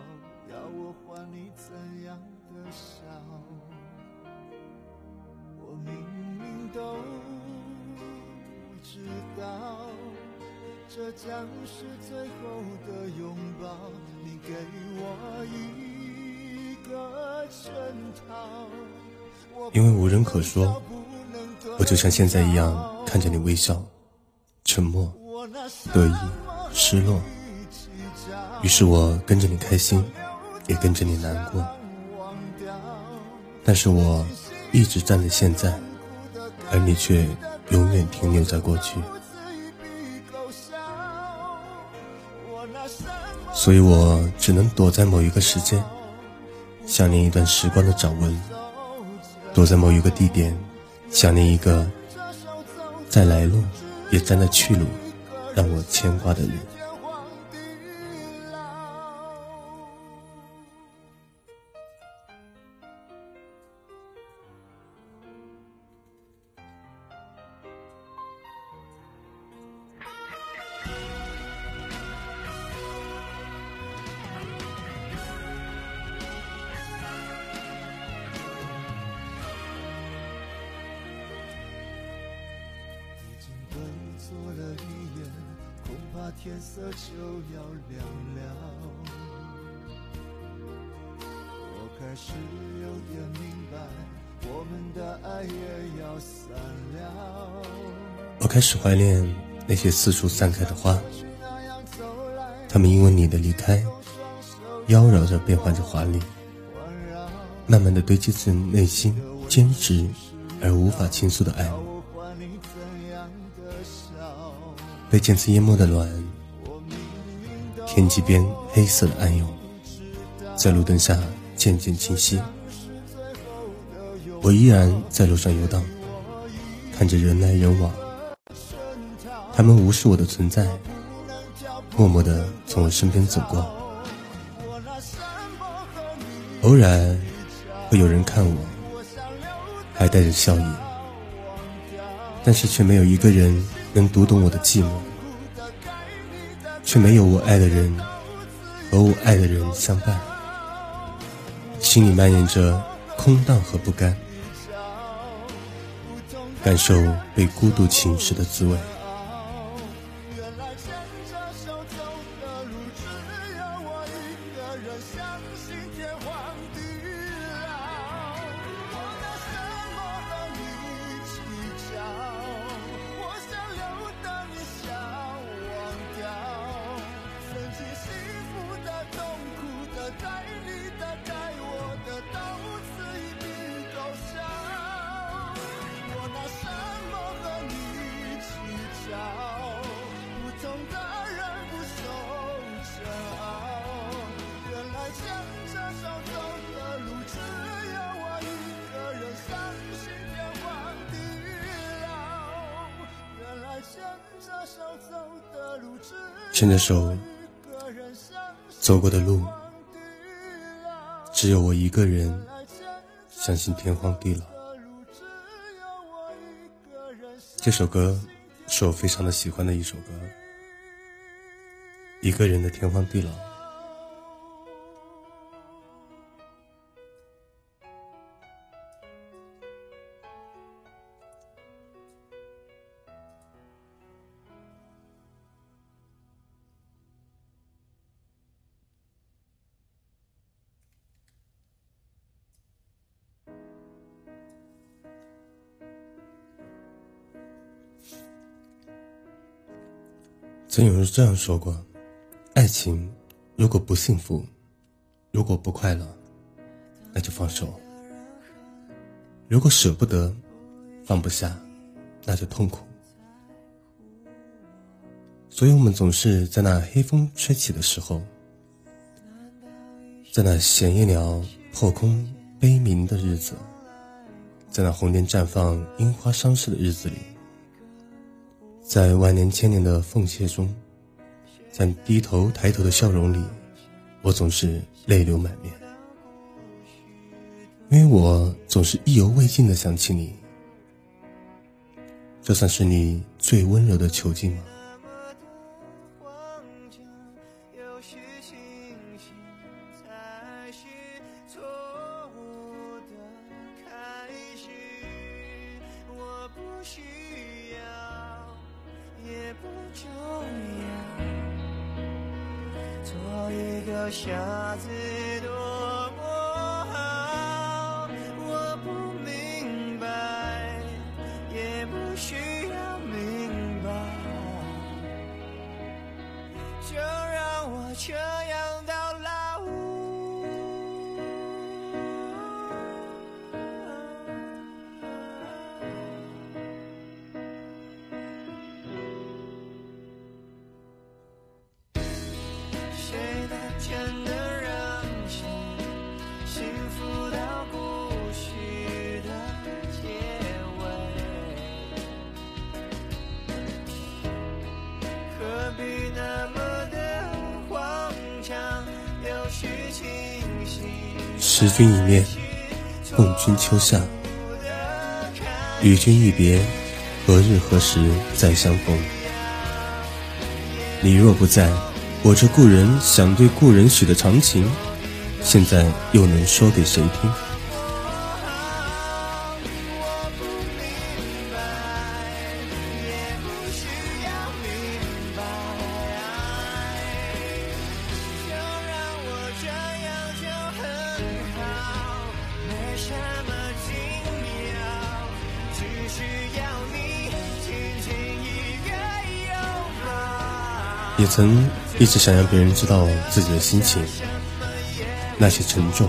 [0.48, 2.18] 要我还你怎样
[2.54, 3.04] 的笑？
[5.60, 5.92] 我明
[6.38, 6.96] 明都
[8.82, 9.04] 知
[9.38, 9.78] 道，
[10.88, 13.76] 这将是最后的拥抱。
[14.24, 14.54] 你给
[14.96, 17.72] 我一个圈
[18.26, 18.70] 套。
[19.72, 20.82] 因为无人可说，
[21.78, 23.82] 我就像现在一样看着你微笑，
[24.64, 25.12] 沉默、
[25.92, 26.14] 得意、
[26.72, 27.20] 失落。
[28.62, 30.04] 于是我跟着你开心，
[30.66, 31.64] 也跟着你难过。
[33.64, 34.26] 但是我
[34.72, 35.78] 一直站在现在，
[36.70, 37.28] 而你却
[37.70, 38.98] 永远停留在过去。
[43.52, 45.82] 所以我只能躲在某一个时间，
[46.86, 48.57] 想念一段时光的掌纹。
[49.58, 50.56] 躲在某一个地点，
[51.10, 51.84] 想念一个
[53.08, 53.60] 在来路
[54.12, 54.86] 也在那去路，
[55.52, 56.52] 让我牵挂的人。
[98.88, 99.22] 怀念
[99.66, 100.98] 那些四处散开的花，
[102.70, 103.84] 它们因为你的离开，
[104.86, 106.18] 妖娆着变换着华丽，
[107.66, 109.14] 慢慢的堆积成内心
[109.46, 110.08] 坚执
[110.62, 111.70] 而无法倾诉的爱。
[115.10, 116.08] 被渐次淹没的卵，
[117.86, 119.46] 天际边黑色的暗涌，
[120.56, 121.22] 在路灯下
[121.56, 122.40] 渐渐清晰。
[124.40, 125.84] 我依然在路上游荡，
[126.96, 127.92] 看着人来人往，
[129.58, 130.64] 他们无视我的存在，
[131.96, 133.68] 默默地从我身边走过。
[136.62, 137.20] 偶然
[137.88, 138.56] 会有人看我，
[139.92, 140.64] 还带着笑意，
[142.44, 143.60] 但是却没有一个人。
[143.92, 144.90] 能读懂我的寂寞，
[146.84, 147.92] 却没有我爱的人
[148.90, 150.20] 和我爱的人相伴，
[151.80, 152.80] 心里蔓延着
[153.16, 154.16] 空荡和不甘，
[156.62, 156.94] 感受
[157.34, 158.78] 被孤独侵蚀的滋味。
[206.58, 207.16] 牵着手
[208.80, 209.46] 走过的路，
[211.32, 212.36] 只有我一个人
[213.30, 214.44] 相信天荒地老。
[217.58, 218.20] 这首歌
[218.66, 220.12] 是我非常的喜欢的一首歌，
[222.22, 223.30] 一个人的天荒地老。
[250.78, 251.76] 曾有人这样说过：
[252.54, 253.12] 爱情
[253.56, 254.46] 如果不幸福，
[255.32, 256.06] 如果不快乐，
[257.12, 257.66] 那就放手；
[259.48, 260.32] 如果舍不得，
[261.04, 261.60] 放不下，
[262.24, 262.86] 那就痛苦。
[265.50, 268.22] 所以我们总是在那黑风吹起的时候，
[270.32, 272.24] 在那闲夜鸟破空
[272.60, 273.54] 悲鸣的日子，
[274.70, 277.16] 在那红莲绽放樱花伤逝的日子里。
[278.88, 280.74] 在万年千年的奉献中，
[281.70, 283.44] 在低头抬头的笑容里，
[284.22, 285.70] 我总是泪流满面，
[287.90, 290.34] 因为我总是意犹未尽的想起你。
[292.42, 294.62] 这算是你最温柔的囚禁吗？
[361.58, 362.24] 识君一面，
[363.16, 364.00] 共君秋夏。
[365.82, 366.64] 与君一别，
[367.26, 367.98] 何日何时
[368.32, 368.96] 再相逢？
[371.00, 371.68] 你若不在。
[372.22, 374.70] 我这故人想对故人许的长情，
[375.42, 377.47] 现在又能说给谁听？
[401.28, 401.68] 曾
[401.98, 404.02] 一直想让别人知道自己的心情，
[405.36, 406.08] 那些沉重，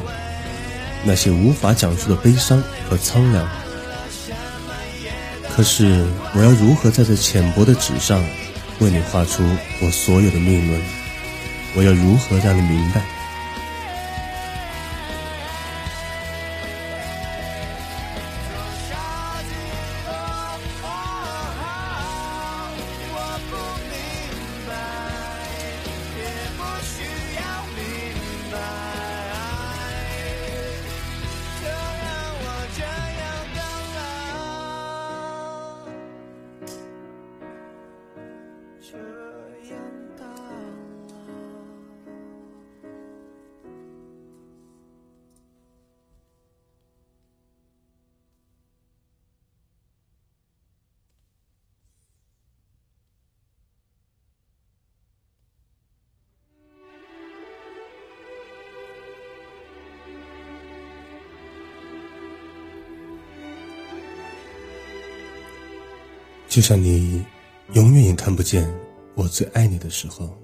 [1.04, 3.48] 那些无法讲述的悲伤和苍凉。
[5.56, 8.24] 可是，我要如何在这浅薄的纸上，
[8.80, 9.44] 为你画出
[9.82, 10.82] 我所有的命轮？
[11.76, 13.02] 我要如何让你明白？
[66.50, 67.24] 就像你
[67.74, 68.68] 永远也看不见
[69.14, 70.36] 我最爱你的时候，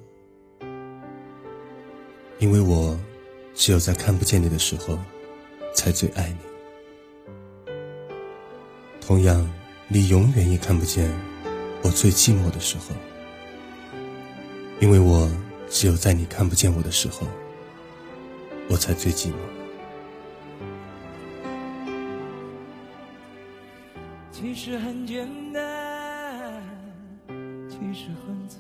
[2.38, 2.96] 因为我
[3.56, 5.00] 只有在看不见你的时候，
[5.74, 7.74] 才最爱你。
[9.02, 9.52] 同样，
[9.88, 11.12] 你永远也看不见
[11.82, 12.94] 我最寂寞的时候，
[14.80, 15.28] 因为我
[15.70, 17.26] 只有在你看不见我的时候，
[18.70, 19.34] 我才最寂寞。
[24.32, 25.75] 其实很简单，
[27.78, 28.60] 其实很自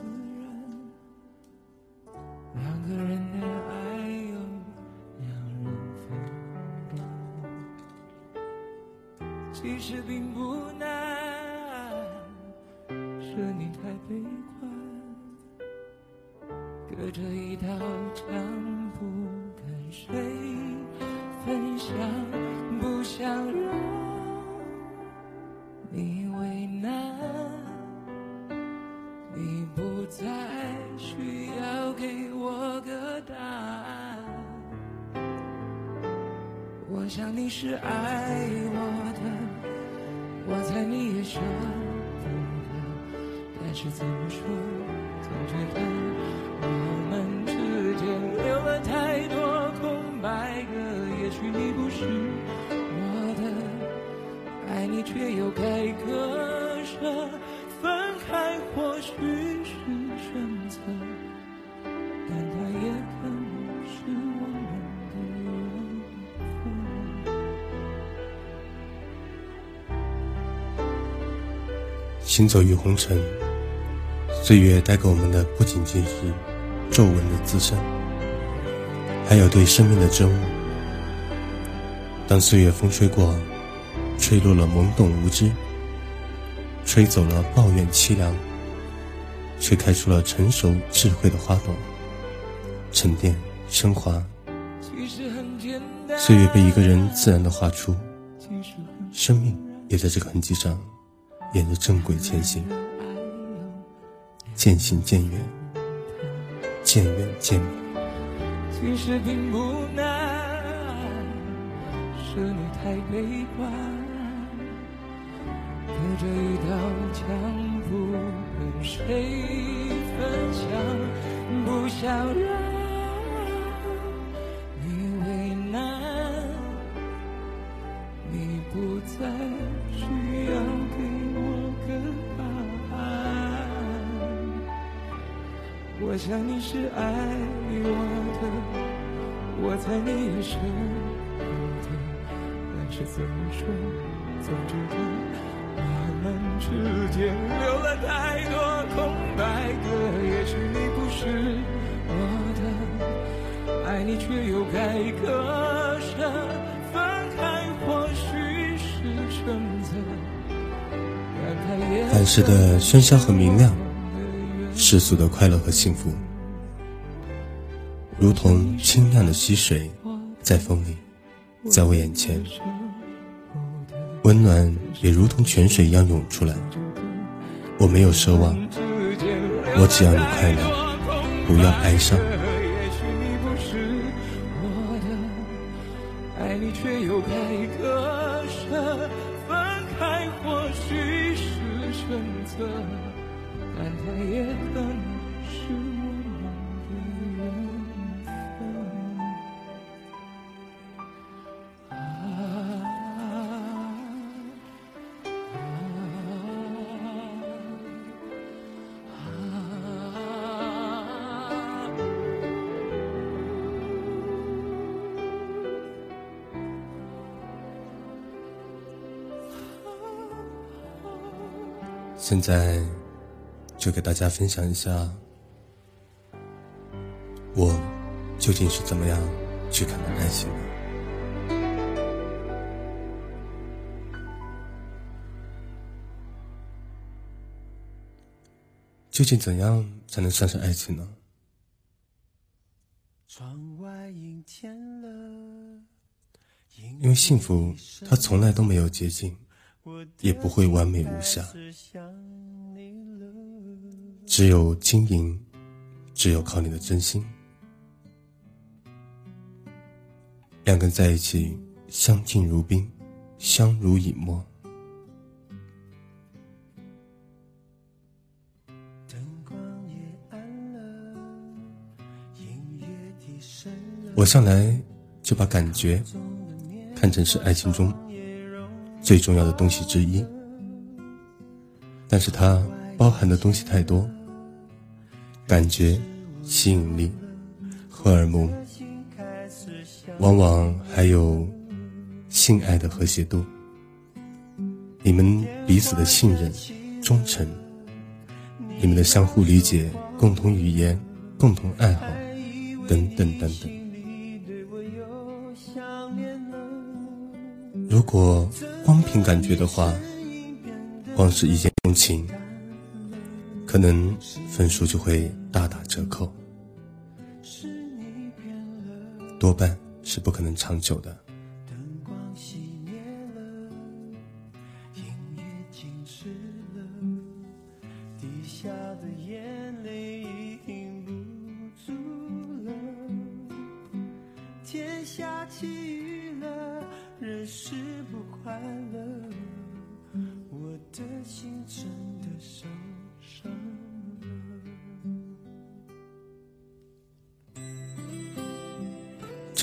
[72.35, 73.17] 行走于红尘，
[74.43, 76.11] 岁月带给我们的不仅仅是
[76.91, 77.77] 皱纹的滋生，
[79.25, 80.33] 还有对生命的真悟。
[82.27, 83.33] 当岁月风吹过。
[84.17, 85.51] 吹落了懵懂无知，
[86.85, 88.33] 吹走了抱怨凄凉，
[89.59, 91.73] 却开出了成熟智慧的花朵，
[92.91, 93.35] 沉淀
[93.69, 94.21] 升华。
[96.17, 97.95] 岁月被一个人自然的画出，
[99.11, 99.57] 生命
[99.89, 100.77] 也在这个痕迹上
[101.55, 102.65] 沿着正轨前行，
[104.53, 105.39] 渐行渐远，
[106.83, 107.69] 渐远渐明。
[108.73, 109.57] 其实并不
[109.95, 110.03] 难，
[112.17, 113.71] 是你太悲观。
[115.87, 116.75] 隔着一道
[117.13, 117.23] 墙，
[117.89, 118.11] 不
[118.59, 118.99] 跟谁
[120.17, 120.19] 分
[120.51, 120.67] 享，
[121.63, 122.03] 不想
[122.37, 122.51] 让
[136.27, 137.03] 想你是爱
[137.83, 137.89] 我
[138.41, 138.41] 的，
[139.61, 140.57] 我猜你也舍
[141.37, 141.45] 不
[141.85, 141.87] 得。
[142.73, 143.61] 但是怎么说，
[144.41, 144.97] 总觉得。
[145.77, 145.83] 我
[146.23, 146.65] 们之
[147.15, 148.57] 间留了太多
[148.95, 148.97] 空
[149.37, 149.85] 白格，
[150.25, 151.21] 也许你不是
[152.09, 152.11] 我
[152.57, 156.09] 的，爱你却又该割舍，
[156.91, 156.97] 分
[157.37, 159.45] 开或许是选
[159.83, 159.93] 择。
[162.11, 163.71] 凡事的喧嚣很明亮，
[164.87, 166.11] 世俗的快乐和幸福，
[168.19, 169.89] 如同清亮的溪水，
[170.43, 170.95] 在风里，
[171.67, 172.39] 在我眼前。
[174.21, 176.53] 温暖也如同泉水一样涌出来。
[177.79, 178.55] 我没有奢望，
[179.75, 182.15] 我只要你快乐，不要哀伤。
[222.45, 222.79] 在
[223.75, 225.11] 就给大家分享一下，
[227.55, 227.75] 我
[228.37, 229.19] 究竟是怎么样
[229.71, 230.55] 去看待爱情的。
[239.09, 241.09] 究竟怎样才能算是爱情呢？
[246.99, 247.73] 因为幸福，
[248.07, 249.35] 它从来都没有捷径，
[250.19, 251.41] 也不会完美无瑕。
[254.25, 255.39] 只有经营，
[256.13, 257.23] 只有靠你的真心。
[260.63, 261.57] 两个人在一起，
[261.87, 262.91] 相敬如宾，
[263.37, 264.43] 相濡以沫。
[274.17, 274.81] 我向来
[275.21, 276.01] 就把感觉
[276.95, 277.93] 看成是爱情中
[279.01, 280.25] 最重要的东西之一，
[282.07, 282.65] 但是它
[282.97, 284.09] 包含的东西太多，
[285.47, 285.99] 感觉、
[286.43, 287.11] 吸引力、
[287.87, 288.51] 荷尔蒙，
[290.19, 291.47] 往往还有
[292.29, 293.45] 性爱的和谐度，
[295.03, 296.51] 你们彼此的信任、
[297.01, 297.47] 忠诚，
[298.79, 300.99] 你们的相互理解、共同语言、
[301.37, 302.07] 共同爱好，
[302.87, 303.71] 等等等等。
[307.87, 308.49] 如果
[308.83, 309.93] 光凭感觉的话，
[311.15, 312.27] 光是一见钟情，
[313.75, 314.17] 可能
[314.47, 316.33] 分数就会大打折扣，
[319.37, 321.24] 多半是不可能长久的。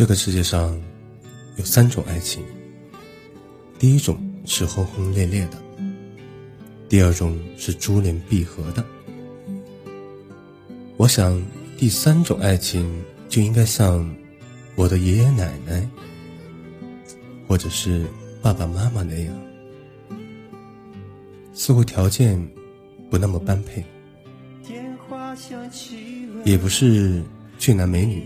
[0.02, 0.76] 这个世界上
[1.58, 2.42] 有三种爱情，
[3.78, 5.62] 第一种是轰轰烈烈的，
[6.88, 8.84] 第二种是珠联璧合的。
[10.96, 11.40] 我想，
[11.78, 14.12] 第三种爱情就应该像
[14.74, 15.88] 我的爷爷奶奶，
[17.46, 18.04] 或者是
[18.42, 19.32] 爸爸妈妈那样，
[21.54, 22.44] 似乎条件
[23.08, 23.84] 不那么般配，
[26.44, 27.22] 也不是
[27.56, 28.24] 俊男美女。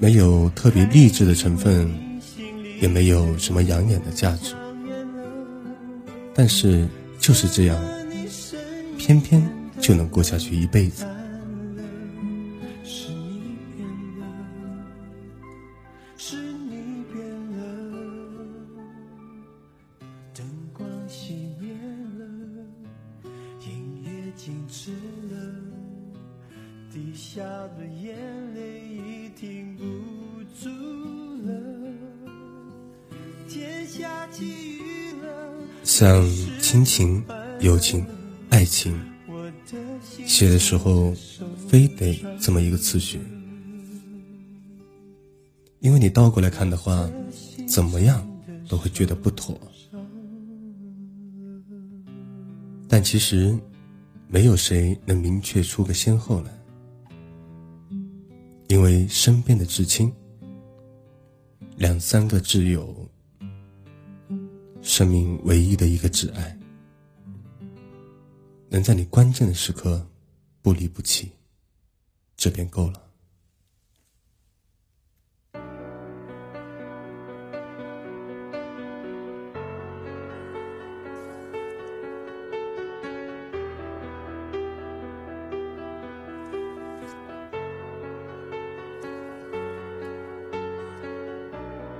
[0.00, 1.88] 没有特别励志的成分，
[2.80, 4.54] 也没有什么养眼的价值，
[6.34, 6.88] 但是
[7.18, 7.78] 就是这样，
[8.96, 9.46] 偏偏
[9.78, 11.06] 就能过下去一辈子。
[27.12, 27.42] 下
[27.78, 28.16] 的眼
[28.54, 29.76] 泪已停
[35.82, 36.24] 像
[36.60, 37.22] 亲情、
[37.60, 38.06] 友情、
[38.48, 38.98] 爱情，
[40.26, 41.12] 写的时候
[41.68, 43.20] 非得这么一个次序，
[45.80, 47.10] 因为你倒过来看的话，
[47.68, 48.26] 怎么样
[48.68, 49.60] 都会觉得不妥。
[52.88, 53.56] 但其实，
[54.28, 56.50] 没有谁能明确出个先后来，
[58.68, 60.12] 因为身边的至亲，
[61.80, 63.08] 两三个挚友。
[64.82, 66.58] 生命唯一的一个挚爱，
[68.68, 70.06] 能在你关键的时刻
[70.60, 71.32] 不离不弃，
[72.36, 73.09] 这便够了。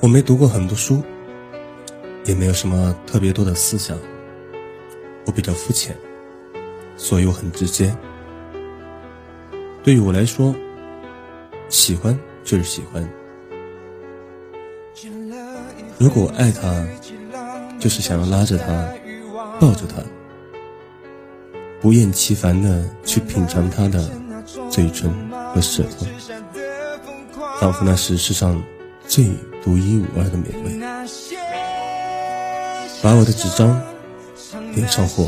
[0.00, 1.02] 我没读过很多书。
[2.26, 3.98] 也没有什么特别多的思想，
[5.24, 5.96] 我比较肤浅，
[6.94, 7.96] 所以我很直接。
[9.82, 10.54] 对于我来说，
[11.70, 13.10] 喜欢就是喜欢。
[15.98, 16.86] 如果我爱他，
[17.80, 18.92] 就是想要拉着他，
[19.58, 20.02] 抱着他，
[21.80, 24.10] 不厌其烦的去品尝他的
[24.68, 25.10] 嘴唇
[25.54, 26.06] 和舌头，
[27.58, 28.62] 仿佛那是世上
[29.08, 29.24] 最
[29.62, 30.80] 独一无二的美味。
[33.02, 33.80] 把我的纸张
[34.74, 35.26] 点上火，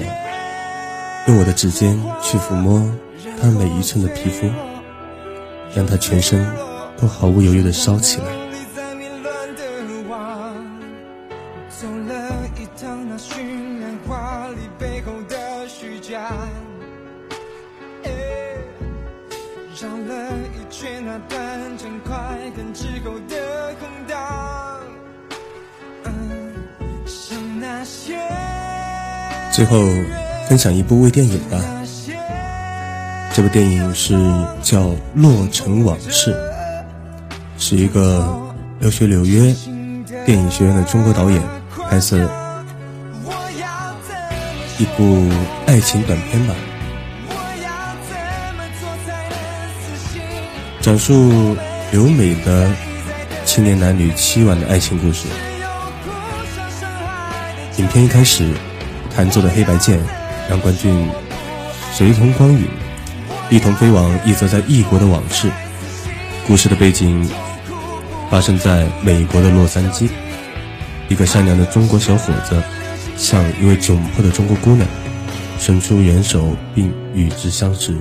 [1.26, 2.82] 用我的指尖去抚摸
[3.40, 4.46] 他每一寸的皮肤，
[5.74, 6.46] 让他全身
[7.00, 8.41] 都毫不犹豫地烧起来。
[29.53, 29.86] 最后
[30.48, 31.61] 分享一部微电影吧，
[33.34, 34.14] 这部电影是
[34.62, 34.80] 叫
[35.14, 36.34] 《洛城往事》，
[37.59, 38.26] 是一个
[38.78, 39.55] 留学纽约
[40.24, 41.40] 电影学院的中国导演
[41.90, 42.16] 拍摄
[43.24, 44.32] 我要怎么
[44.78, 45.30] 一部
[45.66, 46.55] 爱情短片吧，
[50.80, 51.55] 讲述
[51.90, 52.70] 留美的
[53.44, 55.28] 青年男女凄婉的爱情故事。
[57.76, 58.50] 影片一开始，
[59.14, 60.00] 弹奏的黑白键
[60.48, 61.08] 让观众
[61.92, 62.66] 随同光影，
[63.50, 65.50] 一同飞往一则在异国的往事。
[66.46, 67.28] 故事的背景
[68.30, 70.08] 发生在美国的洛杉矶，
[71.08, 72.60] 一个善良的中国小伙子
[73.16, 74.86] 向一位窘迫的中国姑娘
[75.58, 77.94] 伸出援手，并与之相识。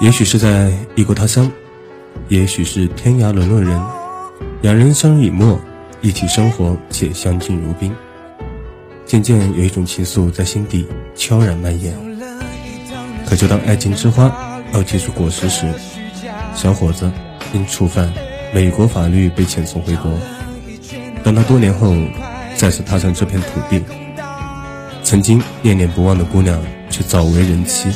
[0.00, 1.50] 也许是在异国他乡，
[2.28, 3.80] 也许是天涯沦落人，
[4.60, 5.58] 两人相濡以沫，
[6.00, 7.94] 一起生活且相敬如宾。
[9.06, 11.94] 渐渐有一种情愫在心底悄然蔓延。
[13.26, 14.30] 可就当爱情之花
[14.72, 15.66] 要结出果实时，
[16.54, 17.10] 小伙子
[17.52, 18.12] 因触犯
[18.52, 20.10] 美国法律被遣送回国。
[21.24, 21.96] 当他多年后
[22.56, 23.82] 再次踏上这片土地，
[25.02, 27.88] 曾经念念不忘的姑娘却早为人妻。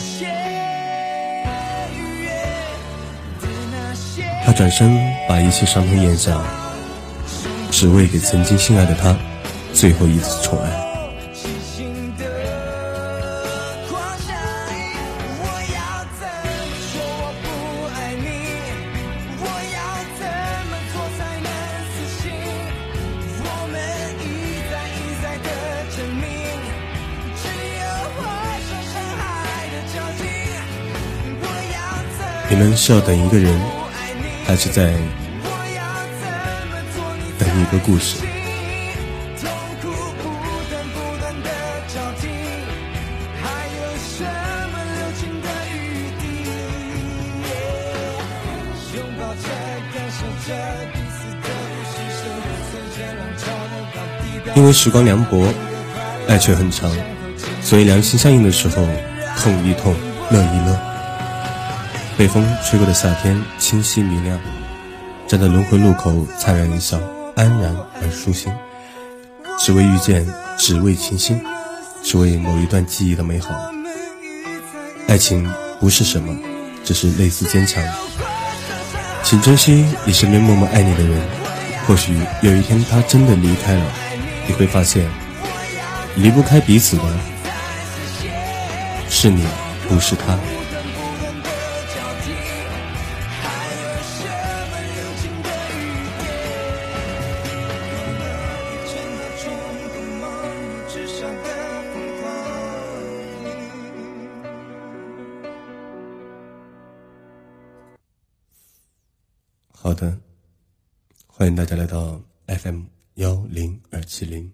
[4.45, 4.97] 他转身
[5.29, 6.41] 把一切伤痛咽下，
[7.71, 9.17] 只为给曾经心爱的她
[9.73, 10.86] 最后一次宠爱。
[32.77, 33.59] 是要等一个人，
[34.45, 34.93] 还是在
[37.39, 38.19] 等一个故事？
[54.55, 55.49] 因为时光凉薄，
[56.29, 56.91] 爱却很长，
[57.61, 58.87] 所以良心相应的时候，
[59.39, 59.95] 痛一痛，
[60.31, 60.86] 乐一乐。
[62.17, 64.39] 被风吹过的夏天，清晰明亮，
[65.29, 66.99] 站在轮回路口，灿然一笑，
[67.35, 68.51] 安然而舒心。
[69.59, 71.39] 只为遇见，只为倾心，
[72.03, 73.55] 只为某一段记忆的美好。
[75.09, 75.47] 爱情
[75.79, 76.35] 不是什么，
[76.83, 77.85] 只是类似坚强。
[79.23, 81.21] 请珍惜你身边默默爱你的人，
[81.87, 83.85] 或许有一天他真的离开了，
[84.47, 85.07] 你会发现，
[86.15, 87.03] 离不开彼此的，
[89.11, 89.45] 是你，
[89.87, 90.39] 不是他。
[111.57, 112.83] 大家来到 FM
[113.15, 114.53] 幺零二七零。